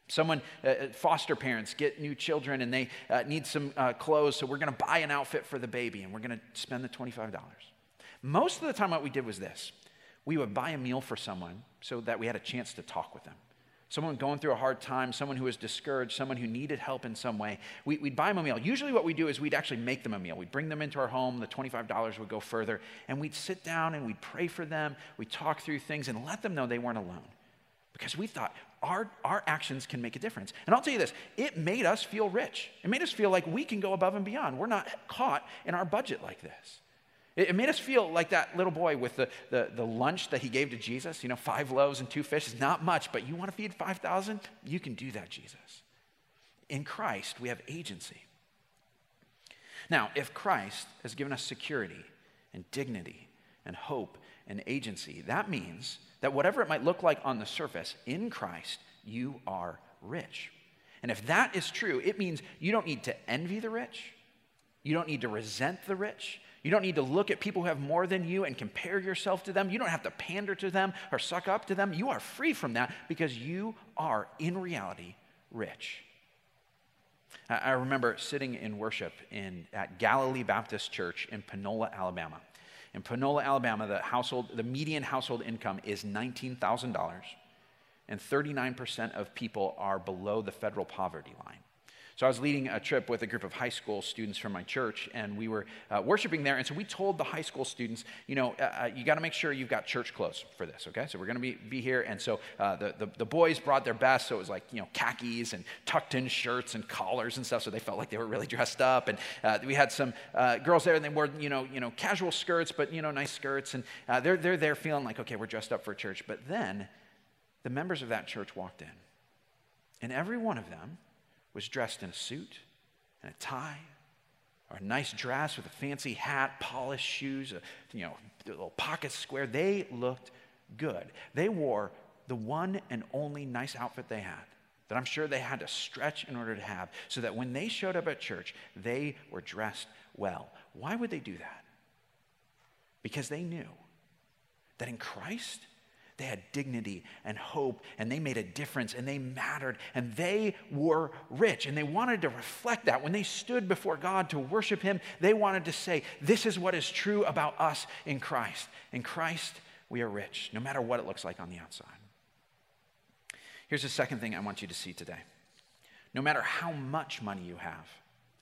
Someone, 0.08 0.42
uh, 0.64 0.68
uh, 0.68 0.88
foster 0.92 1.36
parents 1.36 1.74
get 1.74 2.02
new 2.02 2.16
children 2.16 2.62
and 2.62 2.74
they 2.74 2.90
uh, 3.10 3.24
need 3.28 3.46
some 3.46 3.74
uh, 3.78 3.94
clothes, 3.94 4.38
so 4.38 4.46
we're 4.46 4.58
going 4.58 4.74
to 4.74 4.86
buy 4.86 5.00
an 5.00 5.12
outfit 5.12 5.46
for 5.46 5.60
the 5.60 5.68
baby 5.68 6.04
and 6.04 6.12
we're 6.12 6.20
going 6.20 6.32
to 6.32 6.40
spend 6.54 6.84
the 6.84 6.90
$25. 6.90 7.38
Most 8.24 8.62
of 8.62 8.68
the 8.68 8.74
time, 8.74 8.90
what 8.90 9.04
we 9.04 9.10
did 9.10 9.26
was 9.26 9.40
this 9.40 9.72
we 10.26 10.38
would 10.38 10.54
buy 10.54 10.72
a 10.72 10.78
meal 10.78 11.02
for 11.02 11.16
someone 11.16 11.64
so 11.82 12.02
that 12.02 12.20
we 12.20 12.28
had 12.28 12.36
a 12.36 12.40
chance 12.40 12.74
to 12.74 12.82
talk 12.82 13.14
with 13.14 13.24
them 13.24 13.36
someone 13.90 14.16
going 14.16 14.40
through 14.40 14.52
a 14.52 14.56
hard 14.56 14.80
time, 14.80 15.12
someone 15.12 15.36
who 15.36 15.46
was 15.46 15.58
discouraged, 15.58 16.16
someone 16.16 16.38
who 16.38 16.48
needed 16.48 16.80
help 16.80 17.06
in 17.06 17.16
some 17.16 17.38
way, 17.38 17.60
we, 17.86 17.98
would 17.98 18.16
buy 18.16 18.30
them 18.30 18.38
a 18.38 18.44
meal. 18.44 18.58
Usually, 18.58 18.94
what 18.94 19.04
we 19.04 19.14
do 19.14 19.28
is 19.28 19.42
we'd 19.42 19.56
actually 19.56 19.78
make 19.78 20.04
them 20.04 20.14
a 20.14 20.20
meal. 20.20 20.36
We'd 20.36 20.52
bring 20.52 20.70
them 20.70 20.82
into 20.82 21.00
our 21.00 21.08
home, 21.08 21.40
the 21.40 21.48
$25 21.48 22.20
would 22.20 22.30
go 22.30 22.40
further, 22.40 22.80
and 23.08 23.20
we'd 23.20 23.34
sit 23.34 23.64
down 23.64 23.96
and 23.96 24.06
we'd 24.06 24.22
pray 24.22 24.48
for 24.48 24.64
them, 24.64 24.96
we'd 25.18 25.32
talk 25.32 25.62
through 25.62 25.80
things 25.80 26.08
and 26.08 26.24
let 26.26 26.42
them 26.44 26.54
know 26.54 26.68
they 26.68 26.78
weren't 26.78 27.00
alone. 27.00 27.28
Because 27.94 28.16
we 28.16 28.28
thought 28.28 28.56
our, 28.82 29.10
our 29.26 29.44
actions 29.48 29.86
can 29.86 30.02
make 30.02 30.16
a 30.16 30.20
difference. 30.20 30.54
And 30.66 30.76
I'll 30.76 30.82
tell 30.82 30.94
you 30.94 31.00
this 31.00 31.14
it 31.36 31.58
made 31.58 31.86
us 31.86 32.04
feel 32.04 32.30
rich. 32.30 32.70
It 32.84 32.90
made 32.90 33.02
us 33.02 33.12
feel 33.12 33.30
like 33.30 33.46
we 33.48 33.66
can 33.66 33.80
go 33.80 33.94
above 33.94 34.16
and 34.16 34.24
beyond. 34.24 34.58
We're 34.58 34.68
not 34.68 34.88
caught 35.08 35.44
in 35.66 35.74
our 35.74 35.84
budget 35.84 36.22
like 36.24 36.42
this. 36.42 36.80
It, 37.40 37.50
it 37.50 37.56
made 37.56 37.70
us 37.70 37.80
feel 37.80 38.12
like 38.12 38.30
that 38.30 38.58
little 38.58 38.72
boy 38.72 38.98
with 38.98 39.16
the, 39.16 39.30
the, 39.50 39.70
the 39.74 39.86
lunch 39.86 40.30
that 40.32 40.42
he 40.42 40.50
gave 40.50 40.72
to 40.72 40.78
Jesus, 40.78 41.24
you 41.24 41.30
know, 41.30 41.38
five 41.38 41.72
loaves 41.72 42.02
and 42.02 42.10
two 42.10 42.22
fishes, 42.22 42.60
not 42.60 42.84
much, 42.84 43.12
but 43.14 43.26
you 43.28 43.36
want 43.36 43.50
to 43.50 43.56
feed 43.56 43.74
5,000? 43.74 44.42
You 44.66 44.80
can 44.80 44.94
do 44.94 45.12
that, 45.12 45.30
Jesus. 45.30 45.84
In 46.68 46.84
Christ, 46.84 47.40
we 47.40 47.48
have 47.48 47.62
agency. 47.70 48.22
Now, 49.90 50.12
if 50.16 50.34
Christ 50.34 50.88
has 51.02 51.16
given 51.16 51.32
us 51.32 51.42
security 51.42 52.04
and 52.54 52.70
dignity 52.72 53.30
and 53.66 53.76
hope 53.76 54.18
and 54.46 54.62
agency, 54.68 55.24
that 55.26 55.50
means 55.50 56.00
that 56.20 56.34
whatever 56.34 56.62
it 56.62 56.68
might 56.68 56.84
look 56.84 57.04
like 57.04 57.20
on 57.24 57.40
the 57.40 57.46
surface, 57.46 57.96
in 58.06 58.30
Christ, 58.30 58.80
you 59.06 59.40
are 59.48 59.80
rich. 60.02 60.52
And 61.02 61.10
if 61.10 61.26
that 61.28 61.56
is 61.56 61.72
true, 61.72 62.02
it 62.04 62.20
means 62.20 62.42
you 62.60 62.74
don't 62.74 62.86
need 62.86 63.04
to 63.04 63.30
envy 63.30 63.62
the 63.62 63.70
rich, 63.70 64.14
you 64.84 64.94
don't 64.94 65.08
need 65.08 65.22
to 65.22 65.30
resent 65.30 65.80
the 65.88 65.96
rich. 65.96 66.42
You 66.64 66.72
don't 66.72 66.82
need 66.82 66.96
to 66.96 67.02
look 67.02 67.32
at 67.32 67.40
people 67.40 67.62
who 67.62 67.68
have 67.68 67.80
more 67.80 68.06
than 68.06 68.28
you 68.28 68.44
and 68.44 68.58
compare 68.58 69.00
yourself 69.00 69.44
to 69.46 69.54
them. 69.54 69.70
You 69.70 69.80
don't 69.80 69.90
have 69.90 70.04
to 70.04 70.12
pander 70.12 70.56
to 70.56 70.70
them 70.70 70.94
or 71.12 71.20
suck 71.20 71.48
up 71.48 71.66
to 71.66 71.76
them. 71.76 71.94
You 71.94 72.10
are 72.10 72.20
free 72.20 72.54
from 72.54 72.74
that 72.74 72.94
because 73.08 73.38
you 73.38 73.76
are, 73.96 74.28
in 74.40 74.58
reality, 74.58 75.16
rich. 75.52 76.04
I 77.50 77.72
remember 77.72 78.16
sitting 78.18 78.56
in 78.56 78.78
worship 78.78 79.14
in, 79.32 79.68
at 79.74 79.98
Galilee 80.00 80.44
Baptist 80.44 80.92
Church 80.92 81.28
in 81.32 81.42
Panola, 81.42 81.90
Alabama. 81.94 82.42
In 82.94 83.02
Panola, 83.02 83.44
Alabama, 83.44 83.88
the, 83.88 84.00
household, 84.00 84.50
the 84.56 84.64
median 84.64 85.04
household 85.04 85.44
income 85.44 85.80
is 85.84 86.04
$19,000, 86.04 87.22
and 88.08 88.20
39% 88.20 89.14
of 89.14 89.34
people 89.36 89.76
are 89.78 90.00
below 90.00 90.42
the 90.42 90.52
federal 90.52 90.86
poverty 90.86 91.34
line. 91.46 91.60
So 92.20 92.26
I 92.26 92.30
was 92.30 92.42
leading 92.42 92.68
a 92.68 92.82
trip 92.82 93.10
with 93.10 93.22
a 93.22 93.28
group 93.28 93.46
of 93.46 93.54
high 93.54 93.70
school 93.70 94.02
students 94.02 94.38
from 94.38 94.52
my 94.52 94.64
church, 94.64 95.10
and 95.14 95.38
we 95.38 95.48
were 95.48 95.66
uh, 95.90 96.02
worshiping 96.04 96.44
there. 96.44 96.58
And 96.58 96.68
so 96.68 96.74
we 96.74 96.84
told 96.84 97.18
the 97.18 97.24
high 97.24 97.42
school 97.42 97.64
students, 97.64 98.04
you 98.28 98.36
know, 98.36 98.56
uh, 98.60 98.64
uh 98.64 98.90
you 98.94 99.06
got 99.06 99.16
to 99.16 99.22
make 99.22 99.32
sure 99.32 99.54
you've 99.54 99.70
got 99.70 99.86
church 99.86 100.14
clothes 100.14 100.44
for 100.58 100.66
this, 100.66 100.86
okay? 100.90 101.06
So 101.08 101.18
we're 101.18 101.28
going 101.28 101.38
to 101.38 101.42
be, 101.42 101.54
be 101.54 101.80
here. 101.80 102.02
And 102.02 102.20
so 102.20 102.42
uh, 102.60 102.76
the, 102.76 102.94
the, 103.00 103.10
the, 103.20 103.26
boys 103.26 103.58
brought 103.58 103.86
their 103.86 103.94
best. 103.94 104.28
So 104.28 104.36
it 104.36 104.40
was 104.40 104.50
like, 104.50 104.64
you 104.74 104.82
know, 104.82 104.90
khakis 104.92 105.54
and 105.54 105.64
tucked 105.86 106.14
in 106.14 106.28
shirts 106.28 106.76
and 106.76 106.86
collars 106.90 107.38
and 107.38 107.46
stuff. 107.46 107.64
So 107.64 107.70
they 107.70 107.80
felt 107.80 107.98
like 107.98 108.10
they 108.10 108.18
were 108.18 108.28
really 108.28 108.48
dressed 108.48 108.82
up. 108.82 109.08
And 109.08 109.18
uh, 109.42 109.60
we 109.66 109.74
had 109.74 109.90
some 109.90 110.14
uh, 110.36 110.58
girls 110.58 110.84
there, 110.84 110.96
and 110.96 111.06
they 111.06 111.08
wore, 111.08 111.30
you 111.40 111.48
know, 111.48 111.70
you 111.74 111.80
know, 111.80 111.94
casual 111.96 112.34
skirts, 112.34 112.74
but, 112.74 112.92
you 112.92 113.02
know, 113.02 113.12
nice 113.12 113.32
skirts. 113.32 113.76
And 113.76 113.84
they're, 114.24 114.36
they're 114.36 114.58
there 114.58 114.76
feeling 114.76 115.06
like, 115.06 115.22
okay, 115.22 115.38
we're 115.38 115.46
dressed 115.46 115.72
up 115.72 115.86
for 115.86 115.94
church. 115.94 116.26
But 116.28 116.50
then 116.50 116.90
the 117.64 117.70
members 117.70 118.02
of 118.02 118.10
that 118.10 118.28
church 118.28 118.58
walked 118.58 118.82
in. 118.82 118.92
And 120.02 120.12
every 120.12 120.38
one 120.38 120.58
of 120.58 120.70
them 120.70 120.98
was 121.60 121.68
dressed 121.68 122.04
in 122.04 122.10
a 122.10 122.14
suit 122.14 122.56
and 123.22 123.34
a 123.34 123.36
tie, 123.38 123.80
or 124.72 124.78
a 124.78 124.82
nice 124.82 125.12
dress 125.12 125.58
with 125.58 125.66
a 125.66 125.70
fancy 125.70 126.14
hat, 126.14 126.58
polished 126.62 127.06
shoes, 127.06 127.54
you 127.92 128.00
know, 128.00 128.16
little 128.48 128.70
pocket 128.78 129.12
square. 129.12 129.46
They 129.46 129.86
looked 129.92 130.32
good. 130.78 131.04
They 131.34 131.50
wore 131.50 131.92
the 132.30 132.36
one 132.36 132.80
and 132.90 133.04
only 133.14 133.44
nice 133.44 133.76
outfit 133.76 134.06
they 134.08 134.22
had 134.22 134.46
that 134.88 134.96
I'm 134.96 135.04
sure 135.04 135.28
they 135.28 135.40
had 135.40 135.60
to 135.60 135.68
stretch 135.68 136.24
in 136.30 136.38
order 136.38 136.56
to 136.56 136.62
have, 136.62 136.88
so 137.10 137.20
that 137.20 137.36
when 137.36 137.52
they 137.52 137.68
showed 137.68 137.98
up 137.98 138.08
at 138.08 138.22
church, 138.22 138.56
they 138.78 139.18
were 139.30 139.42
dressed 139.42 139.88
well. 140.16 140.48
Why 140.72 140.96
would 140.96 141.12
they 141.12 141.20
do 141.20 141.38
that? 141.40 141.66
Because 143.04 143.28
they 143.28 143.44
knew 143.44 143.68
that 144.78 144.88
in 144.88 144.96
Christ, 144.96 145.60
they 146.20 146.26
had 146.26 146.44
dignity 146.52 147.04
and 147.26 147.38
hope, 147.38 147.82
and 147.98 148.12
they 148.12 148.20
made 148.20 148.38
a 148.38 148.44
difference, 148.44 148.94
and 148.94 149.08
they 149.08 149.18
mattered, 149.18 149.78
and 149.96 150.14
they 150.14 150.56
were 150.72 151.10
rich. 151.32 151.66
And 151.66 151.76
they 151.76 151.84
wanted 151.84 152.22
to 152.22 152.30
reflect 152.30 152.86
that. 152.86 153.02
When 153.02 153.12
they 153.12 153.24
stood 153.24 153.68
before 153.68 153.98
God 153.98 154.30
to 154.30 154.40
worship 154.40 154.82
Him, 154.82 155.02
they 155.20 155.34
wanted 155.34 155.66
to 155.66 155.72
say, 155.72 156.04
This 156.22 156.46
is 156.46 156.60
what 156.60 156.76
is 156.76 156.88
true 156.88 157.26
about 157.26 157.60
us 157.60 157.88
in 158.06 158.20
Christ. 158.20 158.68
In 158.92 159.02
Christ, 159.02 159.56
we 159.90 160.02
are 160.02 160.10
rich, 160.10 160.52
no 160.54 160.60
matter 160.60 160.82
what 160.82 161.00
it 161.00 161.08
looks 161.08 161.26
like 161.26 161.40
on 161.40 161.50
the 161.50 161.58
outside. 161.58 161.88
Here's 163.68 163.84
the 163.84 163.90
second 163.90 164.20
thing 164.20 164.36
I 164.36 164.40
want 164.40 164.62
you 164.62 164.68
to 164.68 164.74
see 164.74 164.94
today. 164.94 165.20
No 166.14 166.22
matter 166.22 166.42
how 166.42 166.72
much 166.72 167.22
money 167.22 167.44
you 167.44 167.56
have, 167.56 167.88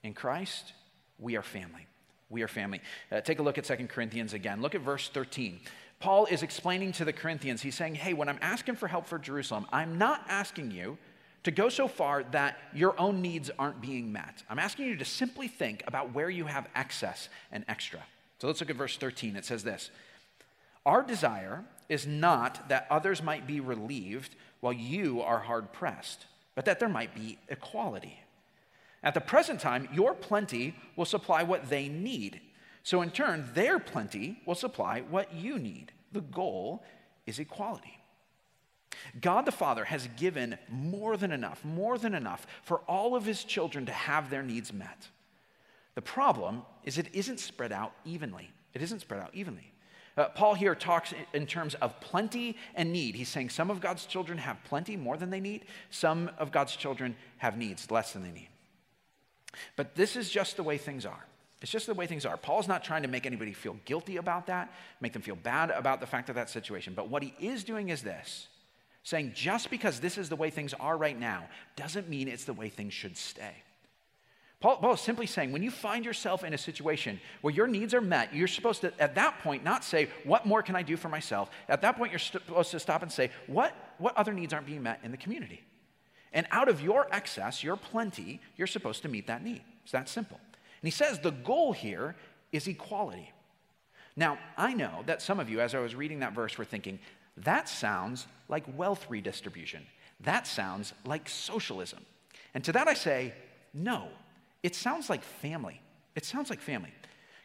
in 0.03 0.13
Christ, 0.13 0.73
we 1.19 1.35
are 1.35 1.41
family. 1.41 1.85
We 2.29 2.43
are 2.43 2.47
family. 2.47 2.81
Uh, 3.11 3.21
take 3.21 3.39
a 3.39 3.41
look 3.41 3.57
at 3.57 3.65
Second 3.65 3.89
Corinthians 3.89 4.33
again. 4.33 4.61
Look 4.61 4.75
at 4.75 4.81
verse 4.81 5.09
13. 5.09 5.59
Paul 5.99 6.27
is 6.27 6.43
explaining 6.43 6.91
to 6.93 7.05
the 7.05 7.13
Corinthians, 7.13 7.61
he's 7.61 7.75
saying, 7.75 7.95
hey, 7.95 8.13
when 8.13 8.29
I'm 8.29 8.39
asking 8.41 8.75
for 8.75 8.87
help 8.87 9.07
for 9.07 9.17
Jerusalem, 9.17 9.65
I'm 9.71 9.97
not 9.97 10.23
asking 10.29 10.71
you 10.71 10.97
to 11.43 11.51
go 11.51 11.69
so 11.69 11.87
far 11.87 12.23
that 12.31 12.57
your 12.73 12.99
own 12.99 13.21
needs 13.21 13.49
aren't 13.57 13.81
being 13.81 14.11
met. 14.11 14.43
I'm 14.49 14.59
asking 14.59 14.85
you 14.85 14.97
to 14.97 15.05
simply 15.05 15.47
think 15.47 15.83
about 15.87 16.13
where 16.13 16.29
you 16.29 16.45
have 16.45 16.67
excess 16.75 17.29
and 17.51 17.65
extra. 17.67 18.01
So 18.39 18.47
let's 18.47 18.59
look 18.59 18.69
at 18.69 18.75
verse 18.75 18.97
13. 18.97 19.35
It 19.35 19.45
says 19.45 19.63
this 19.63 19.89
Our 20.85 21.01
desire 21.01 21.63
is 21.89 22.05
not 22.05 22.69
that 22.69 22.85
others 22.89 23.23
might 23.23 23.47
be 23.47 23.59
relieved 23.59 24.35
while 24.59 24.73
you 24.73 25.21
are 25.21 25.39
hard 25.39 25.71
pressed, 25.71 26.25
but 26.53 26.65
that 26.65 26.79
there 26.79 26.89
might 26.89 27.15
be 27.15 27.39
equality. 27.49 28.19
At 29.01 29.13
the 29.13 29.21
present 29.21 29.59
time, 29.59 29.87
your 29.93 30.13
plenty 30.13 30.75
will 30.95 31.05
supply 31.05 31.43
what 31.43 31.69
they 31.69 31.87
need 31.87 32.41
so, 32.87 33.01
in 33.01 33.11
turn, 33.11 33.49
their 33.53 33.79
plenty 33.79 34.41
will 34.45 34.55
supply 34.55 35.01
what 35.01 35.33
you 35.33 35.59
need. 35.59 35.91
The 36.13 36.21
goal 36.21 36.85
is 37.25 37.37
equality. 37.37 37.99
God 39.19 39.45
the 39.45 39.51
Father 39.51 39.83
has 39.83 40.07
given 40.15 40.57
more 40.69 41.17
than 41.17 41.33
enough, 41.33 41.65
more 41.65 41.97
than 41.97 42.15
enough 42.15 42.47
for 42.63 42.77
all 42.87 43.13
of 43.13 43.25
his 43.25 43.43
children 43.43 43.85
to 43.87 43.91
have 43.91 44.29
their 44.29 44.41
needs 44.41 44.71
met. 44.71 45.09
The 45.95 46.01
problem 46.01 46.61
is 46.85 46.97
it 46.97 47.09
isn't 47.11 47.41
spread 47.41 47.73
out 47.73 47.91
evenly. 48.05 48.51
It 48.73 48.81
isn't 48.81 49.01
spread 49.01 49.19
out 49.19 49.31
evenly. 49.33 49.73
Uh, 50.15 50.29
Paul 50.29 50.53
here 50.53 50.73
talks 50.73 51.13
in 51.33 51.45
terms 51.45 51.75
of 51.75 51.99
plenty 51.99 52.55
and 52.73 52.93
need. 52.93 53.15
He's 53.15 53.27
saying 53.27 53.49
some 53.49 53.69
of 53.69 53.81
God's 53.81 54.05
children 54.05 54.37
have 54.37 54.63
plenty, 54.63 54.95
more 54.95 55.17
than 55.17 55.29
they 55.29 55.41
need. 55.41 55.65
Some 55.89 56.31
of 56.37 56.53
God's 56.53 56.73
children 56.73 57.17
have 57.39 57.57
needs, 57.57 57.91
less 57.91 58.13
than 58.13 58.23
they 58.23 58.31
need. 58.31 58.47
But 59.75 59.95
this 59.95 60.15
is 60.15 60.29
just 60.29 60.55
the 60.55 60.63
way 60.63 60.77
things 60.77 61.05
are. 61.05 61.25
It's 61.61 61.71
just 61.71 61.87
the 61.87 61.93
way 61.93 62.05
things 62.05 62.25
are. 62.25 62.37
Paul's 62.37 62.67
not 62.67 62.83
trying 62.83 63.01
to 63.01 63.07
make 63.07 63.25
anybody 63.25 63.53
feel 63.53 63.77
guilty 63.85 64.17
about 64.17 64.47
that, 64.47 64.71
make 65.01 65.13
them 65.13 65.21
feel 65.21 65.35
bad 65.35 65.71
about 65.71 65.99
the 65.99 66.05
fact 66.05 66.29
of 66.29 66.35
that 66.35 66.49
situation. 66.49 66.93
But 66.93 67.09
what 67.09 67.23
he 67.23 67.33
is 67.39 67.63
doing 67.63 67.89
is 67.89 68.03
this 68.03 68.47
saying 69.03 69.31
just 69.33 69.69
because 69.69 70.01
this 70.01 70.17
is 70.17 70.27
the 70.27 70.35
way 70.35 70.49
things 70.49 70.73
are 70.73 70.97
right 70.97 71.17
now 71.17 71.47
doesn't 71.77 72.09
mean 72.09 72.27
it's 72.27 72.43
the 72.43 72.53
way 72.53 72.67
things 72.67 72.93
should 72.93 73.15
stay. 73.15 73.63
Paul, 74.59 74.77
Paul, 74.77 74.93
is 74.93 75.01
simply 75.01 75.27
saying 75.27 75.51
when 75.51 75.63
you 75.63 75.71
find 75.71 76.03
yourself 76.03 76.43
in 76.43 76.53
a 76.53 76.57
situation 76.57 77.19
where 77.41 77.53
your 77.53 77.67
needs 77.67 77.93
are 77.93 78.01
met, 78.01 78.33
you're 78.33 78.47
supposed 78.47 78.81
to, 78.81 78.91
at 78.99 79.15
that 79.15 79.39
point, 79.39 79.63
not 79.63 79.83
say, 79.83 80.09
What 80.23 80.45
more 80.45 80.63
can 80.63 80.75
I 80.75 80.81
do 80.81 80.97
for 80.97 81.09
myself? 81.09 81.49
At 81.69 81.81
that 81.81 81.95
point, 81.95 82.11
you're 82.11 82.19
supposed 82.19 82.71
to 82.71 82.79
stop 82.79 83.03
and 83.03 83.11
say, 83.11 83.29
What, 83.45 83.73
what 83.99 84.17
other 84.17 84.33
needs 84.33 84.53
aren't 84.53 84.65
being 84.65 84.83
met 84.83 84.99
in 85.03 85.11
the 85.11 85.17
community? 85.17 85.63
And 86.33 86.47
out 86.51 86.69
of 86.69 86.81
your 86.81 87.07
excess, 87.11 87.63
your 87.63 87.77
plenty, 87.77 88.41
you're 88.57 88.67
supposed 88.67 89.03
to 89.03 89.09
meet 89.09 89.27
that 89.27 89.43
need. 89.43 89.61
It's 89.83 89.91
that 89.91 90.09
simple. 90.09 90.39
And 90.81 90.87
he 90.87 90.91
says 90.91 91.19
the 91.19 91.31
goal 91.31 91.73
here 91.73 92.15
is 92.51 92.67
equality. 92.67 93.31
Now, 94.15 94.39
I 94.57 94.73
know 94.73 95.03
that 95.05 95.21
some 95.21 95.39
of 95.39 95.49
you, 95.49 95.59
as 95.59 95.75
I 95.75 95.79
was 95.79 95.95
reading 95.95 96.19
that 96.19 96.33
verse, 96.33 96.57
were 96.57 96.65
thinking, 96.65 96.99
that 97.37 97.69
sounds 97.69 98.27
like 98.49 98.63
wealth 98.75 99.05
redistribution. 99.09 99.85
That 100.21 100.47
sounds 100.47 100.93
like 101.05 101.29
socialism. 101.29 102.03
And 102.53 102.63
to 102.63 102.71
that 102.71 102.87
I 102.87 102.95
say, 102.95 103.33
no, 103.73 104.07
it 104.63 104.73
sounds 104.73 105.09
like 105.09 105.23
family. 105.23 105.79
It 106.15 106.25
sounds 106.25 106.49
like 106.49 106.59
family. 106.61 106.91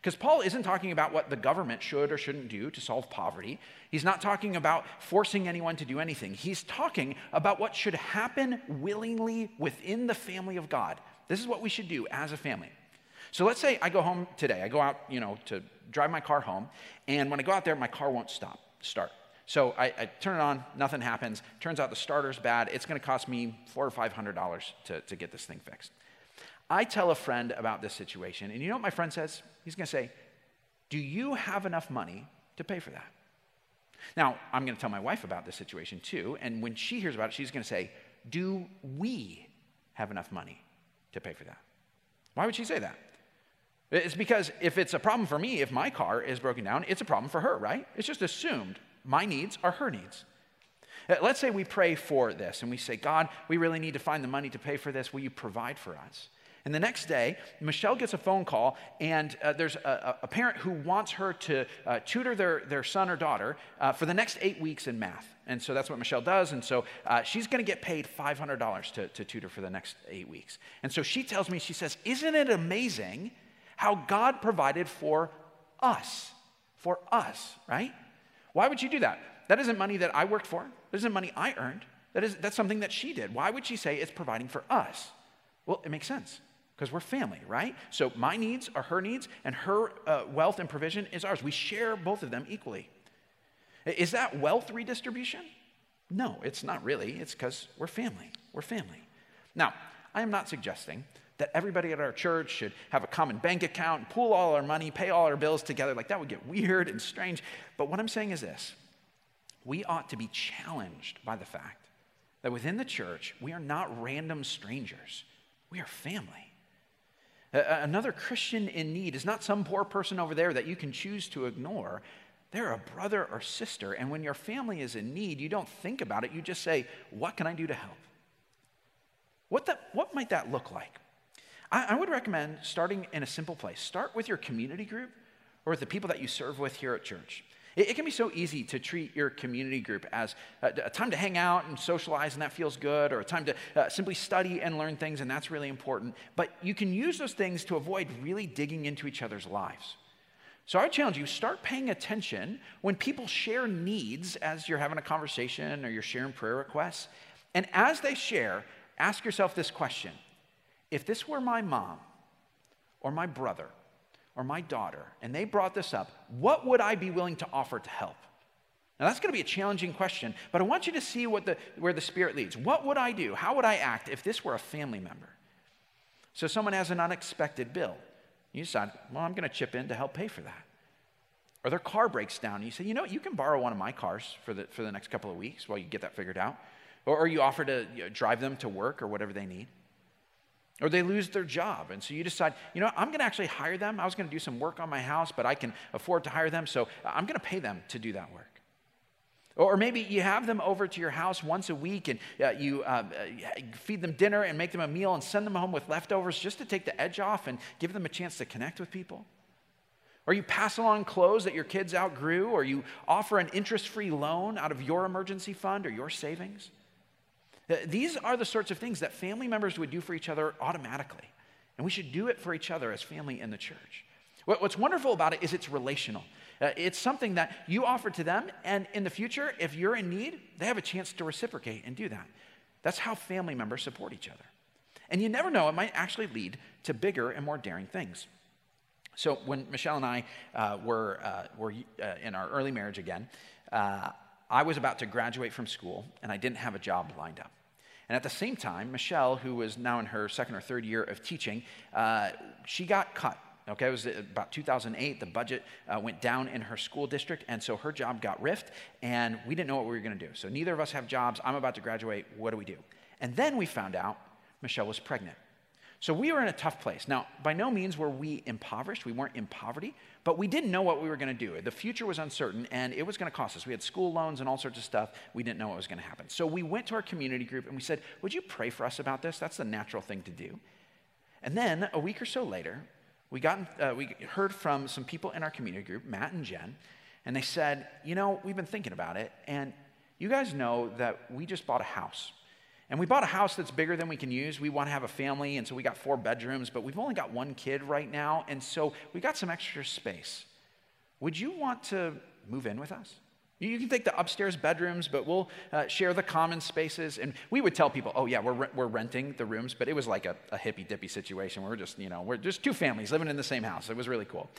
Because 0.00 0.16
Paul 0.16 0.40
isn't 0.40 0.64
talking 0.64 0.90
about 0.90 1.12
what 1.12 1.30
the 1.30 1.36
government 1.36 1.80
should 1.82 2.10
or 2.10 2.18
shouldn't 2.18 2.48
do 2.48 2.70
to 2.70 2.80
solve 2.80 3.08
poverty. 3.08 3.60
He's 3.90 4.02
not 4.02 4.20
talking 4.20 4.56
about 4.56 4.84
forcing 4.98 5.46
anyone 5.46 5.76
to 5.76 5.84
do 5.84 6.00
anything. 6.00 6.34
He's 6.34 6.64
talking 6.64 7.14
about 7.32 7.60
what 7.60 7.76
should 7.76 7.94
happen 7.94 8.60
willingly 8.66 9.50
within 9.58 10.08
the 10.08 10.14
family 10.14 10.56
of 10.56 10.68
God. 10.68 10.98
This 11.28 11.38
is 11.38 11.46
what 11.46 11.62
we 11.62 11.68
should 11.68 11.88
do 11.88 12.06
as 12.10 12.32
a 12.32 12.36
family. 12.36 12.70
So 13.32 13.46
let's 13.46 13.60
say 13.60 13.78
I 13.80 13.88
go 13.88 14.02
home 14.02 14.28
today. 14.36 14.62
I 14.62 14.68
go 14.68 14.80
out, 14.80 15.00
you 15.08 15.18
know, 15.18 15.38
to 15.46 15.62
drive 15.90 16.10
my 16.10 16.20
car 16.20 16.40
home, 16.40 16.68
and 17.08 17.30
when 17.30 17.40
I 17.40 17.42
go 17.42 17.52
out 17.52 17.64
there, 17.64 17.74
my 17.74 17.86
car 17.86 18.10
won't 18.10 18.30
stop, 18.30 18.60
start. 18.80 19.10
So 19.46 19.74
I, 19.76 19.86
I 19.86 20.10
turn 20.20 20.36
it 20.36 20.40
on, 20.40 20.64
nothing 20.76 21.00
happens. 21.00 21.42
Turns 21.58 21.80
out 21.80 21.90
the 21.90 21.96
starter's 21.96 22.38
bad. 22.38 22.68
It's 22.72 22.86
going 22.86 23.00
to 23.00 23.04
cost 23.04 23.28
me 23.28 23.58
four 23.72 23.84
or 23.84 23.90
five 23.90 24.12
hundred 24.12 24.34
dollars 24.34 24.72
to, 24.84 25.00
to 25.00 25.16
get 25.16 25.32
this 25.32 25.44
thing 25.46 25.60
fixed. 25.64 25.92
I 26.70 26.84
tell 26.84 27.10
a 27.10 27.14
friend 27.14 27.52
about 27.52 27.82
this 27.82 27.94
situation, 27.94 28.50
and 28.50 28.62
you 28.62 28.68
know 28.68 28.76
what 28.76 28.82
my 28.82 28.90
friend 28.90 29.12
says? 29.12 29.42
He's 29.64 29.74
going 29.74 29.86
to 29.86 29.90
say, 29.90 30.10
"Do 30.90 30.98
you 30.98 31.34
have 31.34 31.64
enough 31.66 31.90
money 31.90 32.28
to 32.56 32.64
pay 32.64 32.80
for 32.80 32.90
that?" 32.90 33.12
Now 34.14 34.36
I'm 34.52 34.66
going 34.66 34.76
to 34.76 34.80
tell 34.80 34.90
my 34.90 35.00
wife 35.00 35.24
about 35.24 35.46
this 35.46 35.56
situation 35.56 36.00
too, 36.00 36.36
and 36.42 36.62
when 36.62 36.74
she 36.74 37.00
hears 37.00 37.14
about 37.14 37.30
it, 37.30 37.32
she's 37.32 37.50
going 37.50 37.62
to 37.62 37.68
say, 37.68 37.90
"Do 38.28 38.66
we 38.82 39.48
have 39.94 40.10
enough 40.10 40.30
money 40.30 40.62
to 41.12 41.20
pay 41.20 41.32
for 41.32 41.44
that?" 41.44 41.58
Why 42.34 42.46
would 42.46 42.54
she 42.54 42.64
say 42.64 42.78
that? 42.78 42.98
It's 43.92 44.14
because 44.14 44.50
if 44.60 44.78
it's 44.78 44.94
a 44.94 44.98
problem 44.98 45.26
for 45.26 45.38
me, 45.38 45.60
if 45.60 45.70
my 45.70 45.90
car 45.90 46.22
is 46.22 46.40
broken 46.40 46.64
down, 46.64 46.84
it's 46.88 47.02
a 47.02 47.04
problem 47.04 47.28
for 47.28 47.42
her, 47.42 47.58
right? 47.58 47.86
It's 47.94 48.06
just 48.06 48.22
assumed 48.22 48.78
my 49.04 49.26
needs 49.26 49.58
are 49.62 49.72
her 49.72 49.90
needs. 49.90 50.24
Uh, 51.10 51.16
Let's 51.20 51.38
say 51.38 51.50
we 51.50 51.64
pray 51.64 51.94
for 51.94 52.32
this 52.32 52.62
and 52.62 52.70
we 52.70 52.78
say, 52.78 52.96
God, 52.96 53.28
we 53.48 53.58
really 53.58 53.78
need 53.78 53.92
to 53.92 54.00
find 54.00 54.24
the 54.24 54.28
money 54.28 54.48
to 54.48 54.58
pay 54.58 54.78
for 54.78 54.92
this. 54.92 55.12
Will 55.12 55.20
you 55.20 55.30
provide 55.30 55.78
for 55.78 55.96
us? 55.96 56.28
And 56.64 56.72
the 56.74 56.80
next 56.80 57.06
day, 57.06 57.36
Michelle 57.60 57.96
gets 57.96 58.14
a 58.14 58.18
phone 58.18 58.44
call, 58.44 58.76
and 59.00 59.36
uh, 59.42 59.52
there's 59.52 59.74
a, 59.74 60.16
a, 60.22 60.28
parent 60.28 60.58
who 60.58 60.70
wants 60.70 61.10
her 61.10 61.32
to 61.32 61.66
uh, 61.84 61.98
tutor 62.06 62.36
their, 62.36 62.62
their 62.68 62.84
son 62.84 63.10
or 63.10 63.16
daughter 63.16 63.56
uh, 63.80 63.90
for 63.90 64.06
the 64.06 64.14
next 64.14 64.38
eight 64.40 64.60
weeks 64.60 64.86
in 64.86 64.96
math. 64.96 65.34
And 65.48 65.60
so 65.60 65.74
that's 65.74 65.90
what 65.90 65.98
Michelle 65.98 66.20
does. 66.20 66.52
And 66.52 66.64
so 66.64 66.84
uh, 67.04 67.22
she's 67.22 67.48
going 67.48 67.64
to 67.64 67.68
get 67.68 67.82
paid 67.82 68.06
$500 68.16 68.92
to, 68.92 69.08
to 69.08 69.24
tutor 69.24 69.48
for 69.48 69.60
the 69.60 69.70
next 69.70 69.96
eight 70.08 70.28
weeks. 70.28 70.58
And 70.84 70.92
so 70.92 71.02
she 71.02 71.24
tells 71.24 71.50
me, 71.50 71.58
she 71.58 71.72
says, 71.72 71.96
Isn't 72.04 72.36
it 72.36 72.48
amazing 72.48 73.32
how 73.82 73.96
God 73.96 74.40
provided 74.40 74.88
for 74.88 75.28
us? 75.80 76.30
For 76.76 77.00
us, 77.10 77.56
right? 77.68 77.92
Why 78.52 78.68
would 78.68 78.80
you 78.80 78.88
do 78.88 79.00
that? 79.00 79.18
That 79.48 79.58
isn't 79.58 79.76
money 79.76 79.96
that 79.96 80.14
I 80.14 80.24
worked 80.24 80.46
for. 80.46 80.64
That 80.92 80.96
isn't 80.98 81.12
money 81.12 81.32
I 81.36 81.52
earned. 81.54 81.84
That 82.12 82.22
is, 82.22 82.36
that's 82.36 82.54
something 82.54 82.78
that 82.78 82.92
she 82.92 83.12
did. 83.12 83.34
Why 83.34 83.50
would 83.50 83.66
she 83.66 83.74
say 83.74 83.96
it's 83.96 84.12
providing 84.12 84.46
for 84.46 84.62
us? 84.70 85.10
Well, 85.66 85.82
it 85.84 85.90
makes 85.90 86.06
sense 86.06 86.40
because 86.76 86.92
we're 86.92 87.00
family, 87.00 87.40
right? 87.48 87.74
So 87.90 88.12
my 88.14 88.36
needs 88.36 88.70
are 88.76 88.82
her 88.82 89.00
needs, 89.00 89.26
and 89.44 89.52
her 89.52 89.90
uh, 90.06 90.26
wealth 90.32 90.60
and 90.60 90.68
provision 90.68 91.08
is 91.10 91.24
ours. 91.24 91.42
We 91.42 91.50
share 91.50 91.96
both 91.96 92.22
of 92.22 92.30
them 92.30 92.46
equally. 92.48 92.88
Is 93.84 94.12
that 94.12 94.38
wealth 94.38 94.70
redistribution? 94.70 95.40
No, 96.08 96.38
it's 96.44 96.62
not 96.62 96.84
really. 96.84 97.18
It's 97.18 97.32
because 97.32 97.66
we're 97.78 97.88
family. 97.88 98.30
We're 98.52 98.62
family. 98.62 99.02
Now, 99.56 99.74
I 100.14 100.22
am 100.22 100.30
not 100.30 100.48
suggesting 100.48 101.02
that 101.42 101.50
everybody 101.56 101.90
at 101.90 101.98
our 101.98 102.12
church 102.12 102.50
should 102.50 102.72
have 102.90 103.02
a 103.02 103.08
common 103.08 103.36
bank 103.36 103.64
account, 103.64 104.08
pool 104.08 104.32
all 104.32 104.54
our 104.54 104.62
money, 104.62 104.92
pay 104.92 105.10
all 105.10 105.26
our 105.26 105.36
bills 105.36 105.60
together. 105.60 105.92
Like 105.92 106.06
that 106.06 106.20
would 106.20 106.28
get 106.28 106.46
weird 106.46 106.88
and 106.88 107.02
strange. 107.02 107.42
But 107.76 107.90
what 107.90 107.98
I'm 107.98 108.06
saying 108.06 108.30
is 108.30 108.40
this 108.40 108.74
we 109.64 109.82
ought 109.84 110.08
to 110.10 110.16
be 110.16 110.28
challenged 110.28 111.18
by 111.24 111.34
the 111.34 111.44
fact 111.44 111.88
that 112.42 112.52
within 112.52 112.76
the 112.76 112.84
church, 112.84 113.34
we 113.40 113.52
are 113.52 113.58
not 113.58 114.00
random 114.00 114.44
strangers, 114.44 115.24
we 115.68 115.80
are 115.80 115.86
family. 115.86 116.52
Another 117.52 118.12
Christian 118.12 118.68
in 118.68 118.94
need 118.94 119.16
is 119.16 119.24
not 119.24 119.42
some 119.42 119.64
poor 119.64 119.82
person 119.84 120.20
over 120.20 120.36
there 120.36 120.54
that 120.54 120.66
you 120.66 120.76
can 120.76 120.92
choose 120.92 121.28
to 121.30 121.46
ignore. 121.46 122.02
They're 122.52 122.72
a 122.72 122.80
brother 122.94 123.28
or 123.30 123.40
sister. 123.40 123.92
And 123.92 124.10
when 124.12 124.22
your 124.22 124.32
family 124.32 124.80
is 124.80 124.94
in 124.94 125.12
need, 125.12 125.40
you 125.40 125.48
don't 125.48 125.68
think 125.68 126.00
about 126.00 126.24
it. 126.24 126.30
You 126.30 126.40
just 126.40 126.62
say, 126.62 126.86
What 127.10 127.36
can 127.36 127.48
I 127.48 127.52
do 127.52 127.66
to 127.66 127.74
help? 127.74 127.98
What, 129.48 129.66
the, 129.66 129.76
what 129.92 130.14
might 130.14 130.30
that 130.30 130.50
look 130.50 130.70
like? 130.70 130.98
I, 131.72 131.86
I 131.88 131.94
would 131.94 132.10
recommend 132.10 132.58
starting 132.62 133.06
in 133.12 133.22
a 133.22 133.26
simple 133.26 133.56
place. 133.56 133.80
Start 133.80 134.14
with 134.14 134.28
your 134.28 134.36
community 134.36 134.84
group 134.84 135.10
or 135.66 135.70
with 135.70 135.80
the 135.80 135.86
people 135.86 136.08
that 136.08 136.20
you 136.20 136.28
serve 136.28 136.58
with 136.58 136.76
here 136.76 136.94
at 136.94 137.02
church. 137.02 137.44
It, 137.74 137.96
can 137.96 138.04
be 138.04 138.10
so 138.10 138.30
easy 138.34 138.64
to 138.64 138.78
treat 138.78 139.16
your 139.16 139.30
community 139.30 139.80
group 139.80 140.04
as 140.12 140.34
a, 140.60 140.66
a, 140.84 140.90
time 140.90 141.10
to 141.10 141.16
hang 141.16 141.38
out 141.38 141.64
and 141.64 141.78
socialize, 141.78 142.34
and 142.34 142.42
that 142.42 142.52
feels 142.52 142.76
good, 142.76 143.14
or 143.14 143.20
a 143.20 143.24
time 143.24 143.46
to 143.46 143.54
uh, 143.74 143.88
simply 143.88 144.12
study 144.12 144.60
and 144.60 144.76
learn 144.76 144.96
things, 144.96 145.22
and 145.22 145.30
that's 145.30 145.50
really 145.50 145.68
important. 145.68 146.14
But 146.36 146.50
you 146.60 146.74
can 146.74 146.92
use 146.92 147.16
those 147.16 147.32
things 147.32 147.64
to 147.66 147.76
avoid 147.76 148.08
really 148.20 148.46
digging 148.46 148.84
into 148.84 149.06
each 149.06 149.22
other's 149.22 149.46
lives. 149.46 149.96
So 150.66 150.78
I 150.78 150.88
challenge 150.88 151.16
you 151.16 151.24
start 151.24 151.62
paying 151.62 151.88
attention 151.88 152.60
when 152.82 152.94
people 152.94 153.26
share 153.26 153.66
needs 153.66 154.36
as 154.36 154.68
you're 154.68 154.78
having 154.78 154.98
a 154.98 155.02
conversation 155.02 155.82
or 155.86 155.88
you're 155.88 156.02
sharing 156.02 156.34
prayer 156.34 156.56
requests. 156.56 157.08
And 157.54 157.66
as 157.72 158.00
they 158.00 158.14
share, 158.14 158.66
ask 158.98 159.24
yourself 159.24 159.54
this 159.54 159.70
question 159.70 160.12
If 160.92 161.06
this 161.06 161.26
were 161.26 161.40
my 161.40 161.62
mom 161.62 161.98
or 163.00 163.10
my 163.10 163.26
brother 163.26 163.68
or 164.36 164.44
my 164.44 164.60
daughter 164.60 165.06
and 165.22 165.34
they 165.34 165.44
brought 165.44 165.74
this 165.74 165.94
up, 165.94 166.10
what 166.28 166.66
would 166.66 166.82
I 166.82 166.96
be 166.96 167.10
willing 167.10 167.36
to 167.36 167.46
offer 167.50 167.78
to 167.78 167.90
help? 167.90 168.16
Now 169.00 169.06
that's 169.06 169.18
going 169.18 169.32
to 169.32 169.36
be 169.36 169.40
a 169.40 169.44
challenging 169.44 169.94
question, 169.94 170.34
but 170.52 170.60
I 170.60 170.64
want 170.64 170.86
you 170.86 170.92
to 170.92 171.00
see 171.00 171.26
what 171.26 171.46
the, 171.46 171.56
where 171.78 171.94
the 171.94 172.02
Spirit 172.02 172.36
leads. 172.36 172.58
What 172.58 172.84
would 172.84 172.98
I 172.98 173.12
do? 173.12 173.34
How 173.34 173.56
would 173.56 173.64
I 173.64 173.76
act 173.76 174.10
if 174.10 174.22
this 174.22 174.44
were 174.44 174.54
a 174.54 174.58
family 174.58 175.00
member? 175.00 175.30
So 176.34 176.46
someone 176.46 176.74
has 176.74 176.90
an 176.90 177.00
unexpected 177.00 177.72
bill. 177.72 177.96
You 178.52 178.62
decide, 178.62 178.90
well, 179.10 179.24
I'm 179.24 179.32
going 179.32 179.48
to 179.48 179.54
chip 179.54 179.74
in 179.74 179.88
to 179.88 179.94
help 179.94 180.12
pay 180.12 180.28
for 180.28 180.42
that. 180.42 180.64
Or 181.64 181.70
their 181.70 181.78
car 181.78 182.06
breaks 182.10 182.38
down, 182.38 182.56
and 182.56 182.64
you 182.64 182.70
say, 182.70 182.84
you 182.84 182.92
know, 182.92 183.04
you 183.04 183.18
can 183.18 183.34
borrow 183.34 183.58
one 183.58 183.72
of 183.72 183.78
my 183.78 183.92
cars 183.92 184.36
for 184.44 184.52
the, 184.52 184.64
for 184.70 184.82
the 184.82 184.92
next 184.92 185.08
couple 185.08 185.30
of 185.30 185.38
weeks 185.38 185.70
while 185.70 185.78
you 185.78 185.86
get 185.86 186.02
that 186.02 186.14
figured 186.14 186.36
out. 186.36 186.56
Or, 187.06 187.16
or 187.16 187.26
you 187.26 187.40
offer 187.40 187.64
to 187.64 187.86
you 187.94 188.02
know, 188.02 188.08
drive 188.10 188.42
them 188.42 188.58
to 188.58 188.68
work 188.68 189.00
or 189.00 189.06
whatever 189.06 189.32
they 189.32 189.46
need. 189.46 189.68
Or 190.80 190.88
they 190.88 191.02
lose 191.02 191.28
their 191.28 191.44
job, 191.44 191.90
and 191.90 192.02
so 192.02 192.14
you 192.14 192.24
decide, 192.24 192.54
you 192.74 192.80
know, 192.80 192.90
I'm 192.96 193.08
going 193.08 193.20
to 193.20 193.24
actually 193.24 193.46
hire 193.46 193.76
them. 193.76 194.00
I 194.00 194.04
was 194.04 194.16
going 194.16 194.28
to 194.28 194.32
do 194.32 194.40
some 194.40 194.58
work 194.58 194.80
on 194.80 194.88
my 194.88 195.00
house, 195.00 195.30
but 195.30 195.46
I 195.46 195.54
can 195.54 195.72
afford 195.92 196.24
to 196.24 196.30
hire 196.30 196.50
them, 196.50 196.66
so 196.66 196.88
I'm 197.04 197.24
going 197.24 197.38
to 197.38 197.44
pay 197.44 197.60
them 197.60 197.82
to 197.88 197.98
do 198.00 198.14
that 198.14 198.32
work. 198.32 198.52
Or 199.54 199.76
maybe 199.76 200.00
you 200.00 200.22
have 200.22 200.46
them 200.46 200.60
over 200.62 200.88
to 200.88 201.00
your 201.00 201.10
house 201.10 201.42
once 201.42 201.68
a 201.68 201.74
week 201.74 202.08
and 202.08 202.18
uh, 202.42 202.50
you 202.50 202.82
uh, 202.84 203.04
feed 203.72 204.00
them 204.00 204.12
dinner 204.12 204.44
and 204.44 204.56
make 204.56 204.72
them 204.72 204.80
a 204.80 204.88
meal 204.88 205.12
and 205.12 205.22
send 205.22 205.46
them 205.46 205.54
home 205.54 205.72
with 205.72 205.86
leftovers 205.90 206.38
just 206.38 206.58
to 206.58 206.64
take 206.64 206.86
the 206.86 206.98
edge 206.98 207.20
off 207.20 207.46
and 207.48 207.58
give 207.78 207.92
them 207.92 208.06
a 208.06 208.08
chance 208.08 208.38
to 208.38 208.46
connect 208.46 208.80
with 208.80 208.90
people. 208.90 209.26
Or 210.26 210.32
you 210.32 210.42
pass 210.42 210.78
along 210.78 211.04
clothes 211.04 211.44
that 211.44 211.54
your 211.54 211.64
kids 211.64 211.94
outgrew, 211.94 212.48
or 212.48 212.62
you 212.62 212.84
offer 213.08 213.38
an 213.38 213.48
interest 213.52 213.88
free 213.88 214.10
loan 214.10 214.56
out 214.56 214.70
of 214.70 214.80
your 214.80 215.04
emergency 215.04 215.52
fund 215.52 215.84
or 215.84 215.90
your 215.90 216.10
savings. 216.10 216.70
These 217.86 218.16
are 218.16 218.36
the 218.36 218.44
sorts 218.44 218.70
of 218.70 218.78
things 218.78 219.00
that 219.00 219.12
family 219.12 219.48
members 219.48 219.78
would 219.78 219.90
do 219.90 220.00
for 220.00 220.14
each 220.14 220.28
other 220.28 220.54
automatically. 220.60 221.28
And 221.78 221.84
we 221.84 221.90
should 221.90 222.12
do 222.12 222.28
it 222.28 222.38
for 222.38 222.54
each 222.54 222.70
other 222.70 222.92
as 222.92 223.02
family 223.02 223.40
in 223.40 223.50
the 223.50 223.56
church. 223.56 224.04
What's 224.44 224.76
wonderful 224.76 225.12
about 225.12 225.34
it 225.34 225.42
is 225.42 225.52
it's 225.52 225.68
relational. 225.68 226.24
Uh, 226.60 226.70
it's 226.76 226.98
something 226.98 227.34
that 227.34 227.56
you 227.66 227.84
offer 227.84 228.10
to 228.10 228.24
them, 228.24 228.50
and 228.64 228.86
in 228.92 229.04
the 229.04 229.10
future, 229.10 229.54
if 229.58 229.74
you're 229.74 229.96
in 229.96 230.10
need, 230.10 230.40
they 230.58 230.66
have 230.66 230.78
a 230.78 230.82
chance 230.82 231.12
to 231.14 231.24
reciprocate 231.24 231.82
and 231.84 231.94
do 231.94 232.08
that. 232.08 232.26
That's 232.82 232.98
how 232.98 233.14
family 233.14 233.54
members 233.54 233.82
support 233.82 234.12
each 234.12 234.28
other. 234.28 234.44
And 235.10 235.20
you 235.20 235.28
never 235.28 235.50
know, 235.50 235.68
it 235.68 235.72
might 235.72 235.92
actually 235.94 236.26
lead 236.28 236.58
to 236.84 236.94
bigger 236.94 237.30
and 237.30 237.44
more 237.44 237.58
daring 237.58 237.86
things. 237.86 238.26
So, 239.14 239.38
when 239.44 239.66
Michelle 239.70 239.96
and 239.96 240.06
I 240.06 240.24
uh, 240.54 240.78
were, 240.82 241.20
uh, 241.22 241.46
were 241.58 241.74
uh, 242.02 242.14
in 242.22 242.34
our 242.34 242.48
early 242.48 242.70
marriage 242.70 242.98
again, 242.98 243.28
uh, 243.70 244.10
I 244.50 244.62
was 244.62 244.76
about 244.76 244.98
to 245.00 245.06
graduate 245.06 245.52
from 245.52 245.66
school, 245.66 246.06
and 246.22 246.32
I 246.32 246.36
didn't 246.36 246.58
have 246.58 246.74
a 246.74 246.78
job 246.78 247.12
lined 247.18 247.40
up. 247.40 247.52
And 248.12 248.16
at 248.18 248.22
the 248.22 248.28
same 248.28 248.56
time, 248.56 248.92
Michelle, 248.92 249.36
who 249.36 249.54
was 249.54 249.78
now 249.78 249.98
in 249.98 250.04
her 250.04 250.28
second 250.28 250.54
or 250.54 250.60
third 250.60 250.84
year 250.84 251.02
of 251.02 251.22
teaching, 251.22 251.62
uh, 251.94 252.32
she 252.66 252.84
got 252.84 253.14
cut 253.14 253.38
Okay, 253.68 253.86
it 253.86 253.90
was 253.90 254.04
about 254.06 254.52
2008. 254.52 255.18
The 255.18 255.24
budget 255.24 255.62
uh, 255.88 255.98
went 255.98 256.20
down 256.20 256.48
in 256.48 256.60
her 256.60 256.76
school 256.76 257.06
district, 257.06 257.44
and 257.48 257.62
so 257.62 257.76
her 257.76 257.92
job 257.92 258.20
got 258.20 258.42
riffed, 258.42 258.66
and 259.02 259.38
we 259.46 259.54
didn't 259.54 259.68
know 259.68 259.76
what 259.76 259.84
we 259.84 259.92
were 259.92 260.00
going 260.00 260.18
to 260.18 260.26
do. 260.26 260.34
So 260.34 260.48
neither 260.48 260.74
of 260.74 260.80
us 260.80 260.92
have 260.92 261.06
jobs. 261.06 261.40
I'm 261.42 261.54
about 261.54 261.76
to 261.76 261.80
graduate. 261.80 262.26
What 262.36 262.50
do 262.50 262.58
we 262.58 262.64
do? 262.66 262.76
And 263.22 263.34
then 263.34 263.56
we 263.56 263.64
found 263.64 263.94
out 263.94 264.18
Michelle 264.60 264.86
was 264.86 264.98
pregnant. 264.98 265.38
So 266.02 266.12
we 266.12 266.32
were 266.32 266.42
in 266.42 266.48
a 266.48 266.52
tough 266.52 266.80
place. 266.80 267.06
Now, 267.06 267.28
by 267.44 267.52
no 267.52 267.70
means 267.70 267.96
were 267.96 268.10
we 268.10 268.42
impoverished. 268.44 269.06
We 269.06 269.12
weren't 269.12 269.36
in 269.36 269.46
poverty, 269.46 269.94
but 270.24 270.36
we 270.36 270.48
didn't 270.48 270.72
know 270.72 270.82
what 270.82 271.00
we 271.00 271.08
were 271.08 271.16
going 271.16 271.28
to 271.28 271.46
do. 271.46 271.60
The 271.60 271.70
future 271.70 272.04
was 272.04 272.18
uncertain, 272.18 272.66
and 272.72 272.92
it 272.92 273.06
was 273.06 273.16
going 273.16 273.30
to 273.30 273.36
cost 273.36 273.56
us. 273.56 273.66
We 273.66 273.72
had 273.72 273.84
school 273.84 274.12
loans 274.12 274.40
and 274.40 274.48
all 274.48 274.58
sorts 274.58 274.78
of 274.78 274.82
stuff. 274.82 275.12
We 275.32 275.44
didn't 275.44 275.60
know 275.60 275.68
what 275.68 275.76
was 275.76 275.86
going 275.86 276.00
to 276.00 276.04
happen. 276.04 276.28
So 276.28 276.44
we 276.44 276.64
went 276.64 276.88
to 276.88 276.96
our 276.96 277.02
community 277.02 277.44
group 277.44 277.66
and 277.66 277.76
we 277.76 277.80
said, 277.80 278.00
Would 278.20 278.34
you 278.34 278.42
pray 278.42 278.68
for 278.68 278.84
us 278.84 278.98
about 278.98 279.22
this? 279.22 279.38
That's 279.38 279.58
the 279.58 279.64
natural 279.64 280.02
thing 280.02 280.22
to 280.22 280.32
do. 280.32 280.58
And 281.40 281.56
then 281.56 281.88
a 281.92 282.00
week 282.00 282.20
or 282.20 282.26
so 282.26 282.42
later, 282.42 282.82
we, 283.30 283.38
got, 283.38 283.60
uh, 283.80 283.94
we 283.96 284.08
heard 284.28 284.52
from 284.52 284.88
some 284.88 285.04
people 285.04 285.30
in 285.30 285.44
our 285.44 285.52
community 285.52 285.84
group, 285.84 286.04
Matt 286.04 286.32
and 286.32 286.44
Jen, 286.44 286.74
and 287.24 287.36
they 287.36 287.42
said, 287.42 287.86
You 288.04 288.16
know, 288.16 288.40
we've 288.42 288.56
been 288.56 288.66
thinking 288.66 288.92
about 288.92 289.16
it, 289.16 289.30
and 289.46 289.72
you 290.18 290.28
guys 290.28 290.52
know 290.52 290.90
that 290.96 291.30
we 291.30 291.46
just 291.46 291.64
bought 291.64 291.80
a 291.80 291.84
house. 291.84 292.32
And 292.92 293.00
we 293.00 293.06
bought 293.06 293.22
a 293.22 293.26
house 293.26 293.56
that's 293.56 293.70
bigger 293.70 293.96
than 293.96 294.06
we 294.06 294.18
can 294.18 294.30
use. 294.30 294.60
We 294.60 294.68
want 294.68 294.86
to 294.86 294.92
have 294.92 295.02
a 295.02 295.08
family, 295.08 295.56
and 295.56 295.66
so 295.66 295.74
we 295.74 295.82
got 295.82 295.96
four 295.96 296.18
bedrooms, 296.18 296.68
but 296.68 296.82
we've 296.82 296.98
only 296.98 297.14
got 297.14 297.32
one 297.32 297.54
kid 297.54 297.82
right 297.82 298.08
now, 298.12 298.44
and 298.48 298.62
so 298.62 298.92
we 299.14 299.20
got 299.20 299.34
some 299.34 299.48
extra 299.48 299.82
space. 299.82 300.44
Would 301.20 301.40
you 301.40 301.52
want 301.52 301.82
to 301.84 302.12
move 302.50 302.66
in 302.66 302.78
with 302.78 302.92
us? 302.92 303.14
You 303.60 303.78
can 303.78 303.88
take 303.88 304.04
the 304.04 304.14
upstairs 304.20 304.56
bedrooms, 304.56 305.08
but 305.08 305.26
we'll 305.26 305.48
uh, 305.72 305.86
share 305.86 306.12
the 306.12 306.22
common 306.22 306.60
spaces. 306.60 307.16
And 307.16 307.32
we 307.48 307.62
would 307.62 307.74
tell 307.74 307.88
people, 307.88 308.12
oh, 308.14 308.26
yeah, 308.26 308.40
we're, 308.40 308.52
re- 308.52 308.68
we're 308.74 308.88
renting 308.88 309.36
the 309.38 309.46
rooms, 309.46 309.72
but 309.72 309.88
it 309.88 309.94
was 309.94 310.06
like 310.06 310.26
a, 310.26 310.36
a 310.50 310.58
hippy 310.58 310.84
dippy 310.84 311.08
situation. 311.08 311.62
We're 311.62 311.76
just, 311.76 311.98
you 311.98 312.10
know, 312.10 312.20
we're 312.20 312.36
just 312.36 312.62
two 312.62 312.74
families 312.74 313.10
living 313.10 313.28
in 313.28 313.36
the 313.38 313.42
same 313.42 313.62
house. 313.62 313.88
It 313.88 313.96
was 313.96 314.06
really 314.06 314.26
cool. 314.26 314.50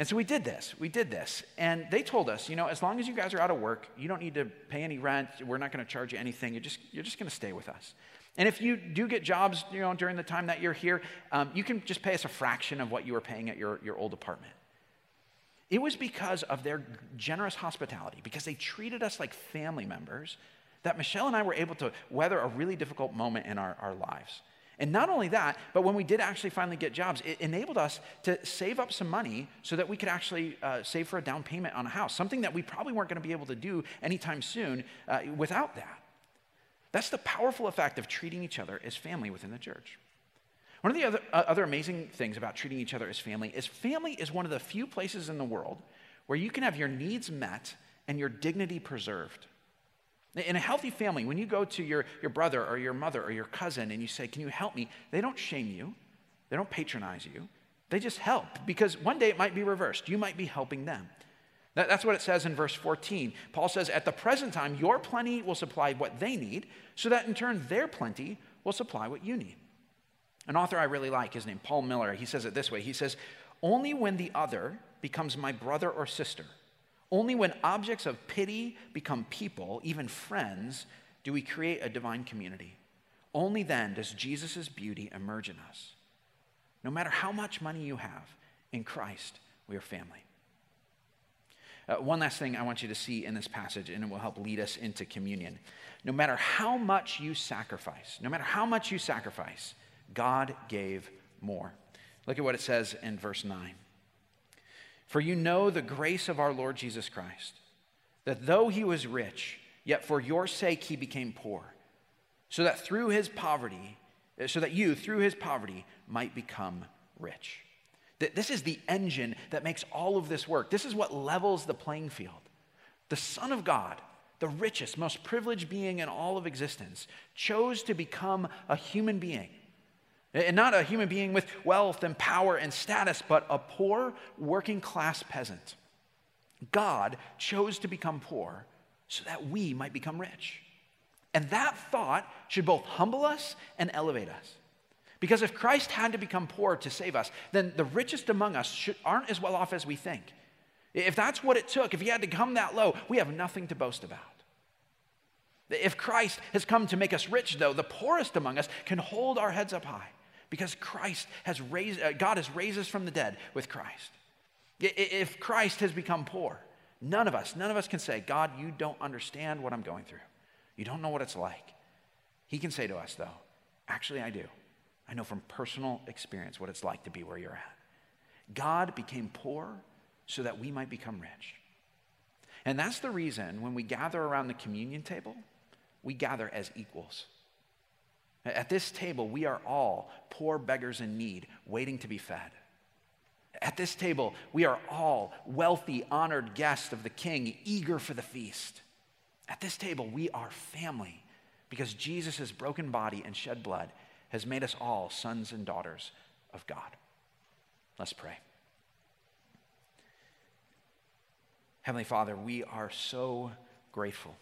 And 0.00 0.08
so 0.08 0.16
we 0.16 0.24
did 0.24 0.44
this. 0.44 0.74
We 0.78 0.88
did 0.88 1.10
this. 1.10 1.42
And 1.58 1.86
they 1.90 2.02
told 2.02 2.30
us, 2.30 2.48
you 2.48 2.56
know, 2.56 2.68
as 2.68 2.82
long 2.82 2.98
as 2.98 3.06
you 3.06 3.14
guys 3.14 3.34
are 3.34 3.38
out 3.38 3.50
of 3.50 3.60
work, 3.60 3.86
you 3.98 4.08
don't 4.08 4.22
need 4.22 4.32
to 4.32 4.46
pay 4.46 4.82
any 4.82 4.96
rent. 4.96 5.28
We're 5.44 5.58
not 5.58 5.72
going 5.72 5.84
to 5.84 5.92
charge 5.92 6.14
you 6.14 6.18
anything. 6.18 6.54
You're 6.54 6.62
just, 6.62 6.78
you're 6.90 7.04
just 7.04 7.18
going 7.18 7.28
to 7.28 7.34
stay 7.36 7.52
with 7.52 7.68
us. 7.68 7.92
And 8.38 8.48
if 8.48 8.62
you 8.62 8.78
do 8.78 9.06
get 9.06 9.22
jobs, 9.22 9.62
you 9.70 9.80
know, 9.80 9.92
during 9.92 10.16
the 10.16 10.22
time 10.22 10.46
that 10.46 10.62
you're 10.62 10.72
here, 10.72 11.02
um, 11.32 11.50
you 11.52 11.62
can 11.62 11.84
just 11.84 12.00
pay 12.00 12.14
us 12.14 12.24
a 12.24 12.28
fraction 12.28 12.80
of 12.80 12.90
what 12.90 13.06
you 13.06 13.12
were 13.12 13.20
paying 13.20 13.50
at 13.50 13.58
your, 13.58 13.78
your 13.84 13.94
old 13.98 14.14
apartment. 14.14 14.54
It 15.68 15.82
was 15.82 15.96
because 15.96 16.44
of 16.44 16.62
their 16.62 16.82
generous 17.18 17.54
hospitality, 17.54 18.20
because 18.22 18.46
they 18.46 18.54
treated 18.54 19.02
us 19.02 19.20
like 19.20 19.34
family 19.34 19.84
members, 19.84 20.38
that 20.82 20.96
Michelle 20.96 21.26
and 21.26 21.36
I 21.36 21.42
were 21.42 21.52
able 21.52 21.74
to 21.74 21.92
weather 22.08 22.38
a 22.38 22.48
really 22.48 22.74
difficult 22.74 23.12
moment 23.12 23.44
in 23.44 23.58
our, 23.58 23.76
our 23.82 23.94
lives. 23.94 24.40
And 24.80 24.90
not 24.90 25.10
only 25.10 25.28
that, 25.28 25.58
but 25.74 25.82
when 25.82 25.94
we 25.94 26.02
did 26.02 26.20
actually 26.20 26.50
finally 26.50 26.78
get 26.78 26.94
jobs, 26.94 27.22
it 27.26 27.38
enabled 27.40 27.76
us 27.76 28.00
to 28.22 28.44
save 28.44 28.80
up 28.80 28.92
some 28.92 29.08
money 29.08 29.46
so 29.62 29.76
that 29.76 29.86
we 29.86 29.96
could 29.96 30.08
actually 30.08 30.56
uh, 30.62 30.82
save 30.82 31.06
for 31.06 31.18
a 31.18 31.22
down 31.22 31.42
payment 31.42 31.74
on 31.74 31.84
a 31.84 31.90
house, 31.90 32.16
something 32.16 32.40
that 32.40 32.54
we 32.54 32.62
probably 32.62 32.94
weren't 32.94 33.10
going 33.10 33.20
to 33.20 33.26
be 33.26 33.32
able 33.32 33.46
to 33.46 33.54
do 33.54 33.84
anytime 34.02 34.40
soon 34.40 34.82
uh, 35.06 35.20
without 35.36 35.76
that. 35.76 36.02
That's 36.92 37.10
the 37.10 37.18
powerful 37.18 37.66
effect 37.66 37.98
of 37.98 38.08
treating 38.08 38.42
each 38.42 38.58
other 38.58 38.80
as 38.82 38.96
family 38.96 39.28
within 39.28 39.50
the 39.50 39.58
church. 39.58 39.98
One 40.80 40.90
of 40.90 40.96
the 40.96 41.04
other, 41.04 41.20
uh, 41.30 41.44
other 41.46 41.62
amazing 41.62 42.08
things 42.14 42.38
about 42.38 42.56
treating 42.56 42.80
each 42.80 42.94
other 42.94 43.08
as 43.08 43.18
family 43.18 43.50
is 43.54 43.66
family 43.66 44.14
is 44.14 44.32
one 44.32 44.46
of 44.46 44.50
the 44.50 44.58
few 44.58 44.86
places 44.86 45.28
in 45.28 45.36
the 45.36 45.44
world 45.44 45.76
where 46.26 46.38
you 46.38 46.50
can 46.50 46.62
have 46.62 46.76
your 46.76 46.88
needs 46.88 47.30
met 47.30 47.74
and 48.08 48.18
your 48.18 48.30
dignity 48.30 48.78
preserved. 48.78 49.46
In 50.36 50.54
a 50.54 50.60
healthy 50.60 50.90
family, 50.90 51.24
when 51.24 51.38
you 51.38 51.46
go 51.46 51.64
to 51.64 51.82
your, 51.82 52.04
your 52.22 52.30
brother 52.30 52.64
or 52.64 52.78
your 52.78 52.94
mother 52.94 53.22
or 53.22 53.32
your 53.32 53.46
cousin 53.46 53.90
and 53.90 54.00
you 54.00 54.06
say, 54.06 54.28
Can 54.28 54.42
you 54.42 54.48
help 54.48 54.76
me? 54.76 54.88
They 55.10 55.20
don't 55.20 55.38
shame 55.38 55.68
you, 55.68 55.94
they 56.50 56.56
don't 56.56 56.70
patronize 56.70 57.26
you. 57.26 57.48
They 57.90 57.98
just 57.98 58.18
help 58.18 58.46
because 58.66 58.96
one 58.96 59.18
day 59.18 59.28
it 59.28 59.38
might 59.38 59.54
be 59.54 59.64
reversed. 59.64 60.08
You 60.08 60.16
might 60.16 60.36
be 60.36 60.46
helping 60.46 60.84
them. 60.84 61.08
That, 61.74 61.88
that's 61.88 62.04
what 62.04 62.14
it 62.14 62.22
says 62.22 62.46
in 62.46 62.54
verse 62.54 62.74
14. 62.74 63.32
Paul 63.52 63.68
says, 63.68 63.88
At 63.88 64.04
the 64.04 64.12
present 64.12 64.52
time, 64.52 64.76
your 64.76 64.98
plenty 64.98 65.42
will 65.42 65.54
supply 65.54 65.92
what 65.94 66.18
they 66.20 66.36
need, 66.36 66.66
so 66.94 67.08
that 67.08 67.26
in 67.26 67.34
turn 67.34 67.66
their 67.68 67.88
plenty 67.88 68.38
will 68.64 68.72
supply 68.72 69.08
what 69.08 69.24
you 69.24 69.36
need. 69.36 69.56
An 70.46 70.56
author 70.56 70.78
I 70.78 70.84
really 70.84 71.10
like 71.10 71.36
is 71.36 71.46
named 71.46 71.62
Paul 71.62 71.82
Miller. 71.82 72.12
He 72.14 72.24
says 72.24 72.44
it 72.44 72.54
this 72.54 72.70
way 72.70 72.80
He 72.80 72.92
says, 72.92 73.16
Only 73.62 73.94
when 73.94 74.16
the 74.16 74.30
other 74.34 74.78
becomes 75.00 75.36
my 75.36 75.52
brother 75.52 75.90
or 75.90 76.06
sister, 76.06 76.44
only 77.12 77.34
when 77.34 77.52
objects 77.64 78.06
of 78.06 78.26
pity 78.28 78.76
become 78.92 79.26
people, 79.30 79.80
even 79.82 80.08
friends, 80.08 80.86
do 81.24 81.32
we 81.32 81.42
create 81.42 81.80
a 81.82 81.88
divine 81.88 82.24
community. 82.24 82.76
Only 83.34 83.62
then 83.62 83.94
does 83.94 84.12
Jesus' 84.12 84.68
beauty 84.68 85.10
emerge 85.14 85.48
in 85.48 85.56
us. 85.68 85.92
No 86.82 86.90
matter 86.90 87.10
how 87.10 87.32
much 87.32 87.60
money 87.60 87.82
you 87.82 87.96
have, 87.96 88.34
in 88.72 88.84
Christ, 88.84 89.40
we 89.68 89.76
are 89.76 89.80
family. 89.80 90.24
Uh, 91.88 91.96
one 91.96 92.20
last 92.20 92.38
thing 92.38 92.56
I 92.56 92.62
want 92.62 92.82
you 92.82 92.88
to 92.88 92.94
see 92.94 93.24
in 93.24 93.34
this 93.34 93.48
passage, 93.48 93.90
and 93.90 94.04
it 94.04 94.10
will 94.10 94.18
help 94.18 94.38
lead 94.38 94.60
us 94.60 94.76
into 94.76 95.04
communion. 95.04 95.58
No 96.04 96.12
matter 96.12 96.36
how 96.36 96.76
much 96.76 97.18
you 97.18 97.34
sacrifice, 97.34 98.18
no 98.22 98.28
matter 98.28 98.44
how 98.44 98.64
much 98.64 98.92
you 98.92 98.98
sacrifice, 98.98 99.74
God 100.14 100.54
gave 100.68 101.10
more. 101.40 101.72
Look 102.26 102.38
at 102.38 102.44
what 102.44 102.54
it 102.54 102.60
says 102.60 102.94
in 103.02 103.18
verse 103.18 103.44
9. 103.44 103.74
For 105.10 105.20
you 105.20 105.34
know 105.34 105.70
the 105.70 105.82
grace 105.82 106.28
of 106.28 106.38
our 106.38 106.52
Lord 106.52 106.76
Jesus 106.76 107.08
Christ, 107.08 107.54
that 108.26 108.46
though 108.46 108.68
he 108.68 108.84
was 108.84 109.08
rich, 109.08 109.58
yet 109.82 110.04
for 110.04 110.20
your 110.20 110.46
sake 110.46 110.84
he 110.84 110.94
became 110.94 111.32
poor, 111.32 111.64
so 112.48 112.62
that 112.62 112.78
through 112.78 113.08
his 113.08 113.28
poverty, 113.28 113.96
eh, 114.38 114.46
so 114.46 114.60
that 114.60 114.70
you, 114.70 114.94
through 114.94 115.18
his 115.18 115.34
poverty, 115.34 115.84
might 116.06 116.32
become 116.32 116.84
rich. 117.18 117.58
This 118.20 118.50
is 118.50 118.62
the 118.62 118.78
engine 118.88 119.34
that 119.50 119.64
makes 119.64 119.84
all 119.90 120.16
of 120.16 120.28
this 120.28 120.46
work. 120.46 120.70
This 120.70 120.84
is 120.84 120.94
what 120.94 121.12
levels 121.12 121.64
the 121.64 121.74
playing 121.74 122.10
field. 122.10 122.48
The 123.08 123.16
Son 123.16 123.50
of 123.50 123.64
God, 123.64 124.00
the 124.38 124.46
richest, 124.46 124.96
most 124.96 125.24
privileged 125.24 125.68
being 125.68 125.98
in 125.98 126.08
all 126.08 126.36
of 126.36 126.46
existence, 126.46 127.08
chose 127.34 127.82
to 127.82 127.94
become 127.94 128.46
a 128.68 128.76
human 128.76 129.18
being 129.18 129.48
and 130.32 130.54
not 130.54 130.74
a 130.74 130.82
human 130.82 131.08
being 131.08 131.32
with 131.32 131.46
wealth 131.64 132.04
and 132.04 132.16
power 132.16 132.56
and 132.56 132.72
status, 132.72 133.22
but 133.26 133.46
a 133.50 133.58
poor 133.58 134.12
working 134.38 134.80
class 134.80 135.24
peasant. 135.28 135.74
God 136.72 137.16
chose 137.38 137.78
to 137.80 137.88
become 137.88 138.20
poor 138.20 138.64
so 139.08 139.24
that 139.24 139.48
we 139.48 139.74
might 139.74 139.92
become 139.92 140.20
rich. 140.20 140.60
And 141.34 141.48
that 141.50 141.76
thought 141.90 142.28
should 142.48 142.64
both 142.64 142.84
humble 142.84 143.24
us 143.24 143.56
and 143.78 143.90
elevate 143.92 144.28
us. 144.28 144.54
Because 145.18 145.42
if 145.42 145.54
Christ 145.54 145.90
had 145.90 146.12
to 146.12 146.18
become 146.18 146.46
poor 146.46 146.76
to 146.76 146.90
save 146.90 147.16
us, 147.16 147.30
then 147.52 147.72
the 147.76 147.84
richest 147.84 148.30
among 148.30 148.56
us 148.56 148.70
should, 148.70 148.96
aren't 149.04 149.30
as 149.30 149.40
well 149.40 149.54
off 149.54 149.72
as 149.72 149.84
we 149.84 149.96
think. 149.96 150.22
If 150.94 151.14
that's 151.14 151.44
what 151.44 151.56
it 151.56 151.68
took, 151.68 151.92
if 151.92 152.00
he 152.00 152.08
had 152.08 152.22
to 152.22 152.26
come 152.26 152.54
that 152.54 152.74
low, 152.74 152.94
we 153.08 153.18
have 153.18 153.32
nothing 153.32 153.66
to 153.68 153.74
boast 153.74 154.02
about. 154.02 154.18
If 155.68 155.96
Christ 155.96 156.40
has 156.52 156.64
come 156.64 156.86
to 156.88 156.96
make 156.96 157.12
us 157.12 157.28
rich, 157.28 157.58
though, 157.58 157.72
the 157.72 157.84
poorest 157.84 158.36
among 158.36 158.58
us 158.58 158.68
can 158.86 158.98
hold 158.98 159.38
our 159.38 159.50
heads 159.52 159.72
up 159.72 159.84
high 159.84 160.08
because 160.50 160.74
Christ 160.74 161.26
has 161.44 161.60
raised, 161.60 162.00
uh, 162.00 162.12
God 162.12 162.36
has 162.36 162.50
raised 162.54 162.78
us 162.78 162.88
from 162.88 163.04
the 163.04 163.10
dead 163.10 163.36
with 163.54 163.68
Christ. 163.68 164.10
If 164.80 165.38
Christ 165.38 165.80
has 165.80 165.92
become 165.92 166.24
poor, 166.24 166.58
none 167.00 167.28
of 167.28 167.34
us, 167.34 167.54
none 167.54 167.70
of 167.70 167.76
us 167.76 167.86
can 167.86 167.98
say, 167.98 168.22
God, 168.26 168.50
you 168.58 168.72
don't 168.76 169.00
understand 169.00 169.62
what 169.62 169.72
I'm 169.72 169.82
going 169.82 170.04
through. 170.04 170.18
You 170.76 170.84
don't 170.84 171.02
know 171.02 171.10
what 171.10 171.22
it's 171.22 171.36
like. 171.36 171.74
He 172.46 172.58
can 172.58 172.70
say 172.70 172.86
to 172.86 172.96
us, 172.96 173.14
though, 173.14 173.28
actually, 173.88 174.22
I 174.22 174.30
do. 174.30 174.44
I 175.08 175.14
know 175.14 175.24
from 175.24 175.42
personal 175.48 176.00
experience 176.06 176.58
what 176.58 176.70
it's 176.70 176.82
like 176.82 177.04
to 177.04 177.10
be 177.10 177.22
where 177.22 177.38
you're 177.38 177.52
at. 177.52 178.54
God 178.54 178.94
became 178.94 179.30
poor 179.32 179.68
so 180.26 180.42
that 180.42 180.58
we 180.58 180.70
might 180.70 180.90
become 180.90 181.20
rich. 181.20 181.54
And 182.64 182.78
that's 182.78 183.00
the 183.00 183.10
reason 183.10 183.62
when 183.62 183.74
we 183.74 183.82
gather 183.82 184.20
around 184.20 184.48
the 184.48 184.54
communion 184.54 185.02
table, 185.02 185.34
we 186.02 186.14
gather 186.14 186.50
as 186.52 186.70
equals. 186.74 187.26
At 188.44 188.68
this 188.68 188.90
table, 188.90 189.28
we 189.28 189.44
are 189.44 189.60
all 189.66 190.10
poor 190.30 190.58
beggars 190.58 191.00
in 191.00 191.18
need, 191.18 191.46
waiting 191.66 191.98
to 191.98 192.08
be 192.08 192.18
fed. 192.18 192.50
At 193.60 193.76
this 193.76 193.94
table, 193.94 194.34
we 194.52 194.64
are 194.64 194.78
all 194.88 195.32
wealthy, 195.44 196.04
honored 196.10 196.54
guests 196.54 196.92
of 196.92 197.02
the 197.02 197.10
king, 197.10 197.56
eager 197.64 197.98
for 197.98 198.14
the 198.14 198.22
feast. 198.22 198.80
At 199.48 199.60
this 199.60 199.76
table, 199.76 200.06
we 200.06 200.30
are 200.30 200.50
family 200.50 201.22
because 201.68 201.92
Jesus' 201.92 202.50
broken 202.52 202.90
body 202.90 203.22
and 203.26 203.36
shed 203.36 203.62
blood 203.62 203.90
has 204.30 204.46
made 204.46 204.64
us 204.64 204.76
all 204.80 205.10
sons 205.10 205.52
and 205.52 205.66
daughters 205.66 206.12
of 206.54 206.66
God. 206.66 206.96
Let's 207.98 208.12
pray. 208.12 208.38
Heavenly 211.82 212.04
Father, 212.04 212.36
we 212.36 212.64
are 212.64 212.90
so 212.90 213.50
grateful 213.92 214.34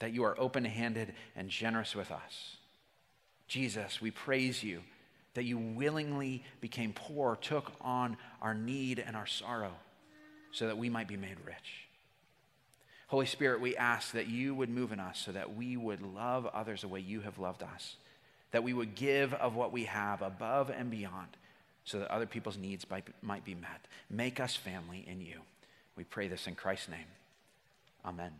that 0.00 0.12
you 0.12 0.24
are 0.24 0.38
open 0.40 0.64
handed 0.64 1.14
and 1.36 1.48
generous 1.48 1.94
with 1.94 2.10
us. 2.10 2.56
Jesus, 3.50 4.00
we 4.00 4.12
praise 4.12 4.62
you 4.62 4.80
that 5.34 5.42
you 5.42 5.58
willingly 5.58 6.44
became 6.60 6.92
poor, 6.92 7.36
took 7.40 7.72
on 7.80 8.16
our 8.40 8.54
need 8.54 9.02
and 9.04 9.16
our 9.16 9.26
sorrow 9.26 9.72
so 10.52 10.68
that 10.68 10.78
we 10.78 10.88
might 10.88 11.08
be 11.08 11.16
made 11.16 11.36
rich. 11.44 11.88
Holy 13.08 13.26
Spirit, 13.26 13.60
we 13.60 13.76
ask 13.76 14.12
that 14.12 14.28
you 14.28 14.54
would 14.54 14.70
move 14.70 14.92
in 14.92 15.00
us 15.00 15.18
so 15.18 15.32
that 15.32 15.56
we 15.56 15.76
would 15.76 16.00
love 16.00 16.46
others 16.46 16.82
the 16.82 16.88
way 16.88 17.00
you 17.00 17.22
have 17.22 17.40
loved 17.40 17.64
us, 17.64 17.96
that 18.52 18.62
we 18.62 18.72
would 18.72 18.94
give 18.94 19.34
of 19.34 19.56
what 19.56 19.72
we 19.72 19.84
have 19.84 20.22
above 20.22 20.70
and 20.70 20.88
beyond 20.88 21.36
so 21.84 21.98
that 21.98 22.08
other 22.08 22.26
people's 22.26 22.56
needs 22.56 22.86
might, 22.88 23.44
be 23.44 23.54
met. 23.56 23.80
Make 24.08 24.38
us 24.38 24.54
family 24.54 25.04
in 25.08 25.20
you. 25.20 25.40
We 25.96 26.04
pray 26.04 26.28
this 26.28 26.46
in 26.46 26.54
Christ's 26.54 26.90
name. 26.90 27.08
Amen. 28.04 28.30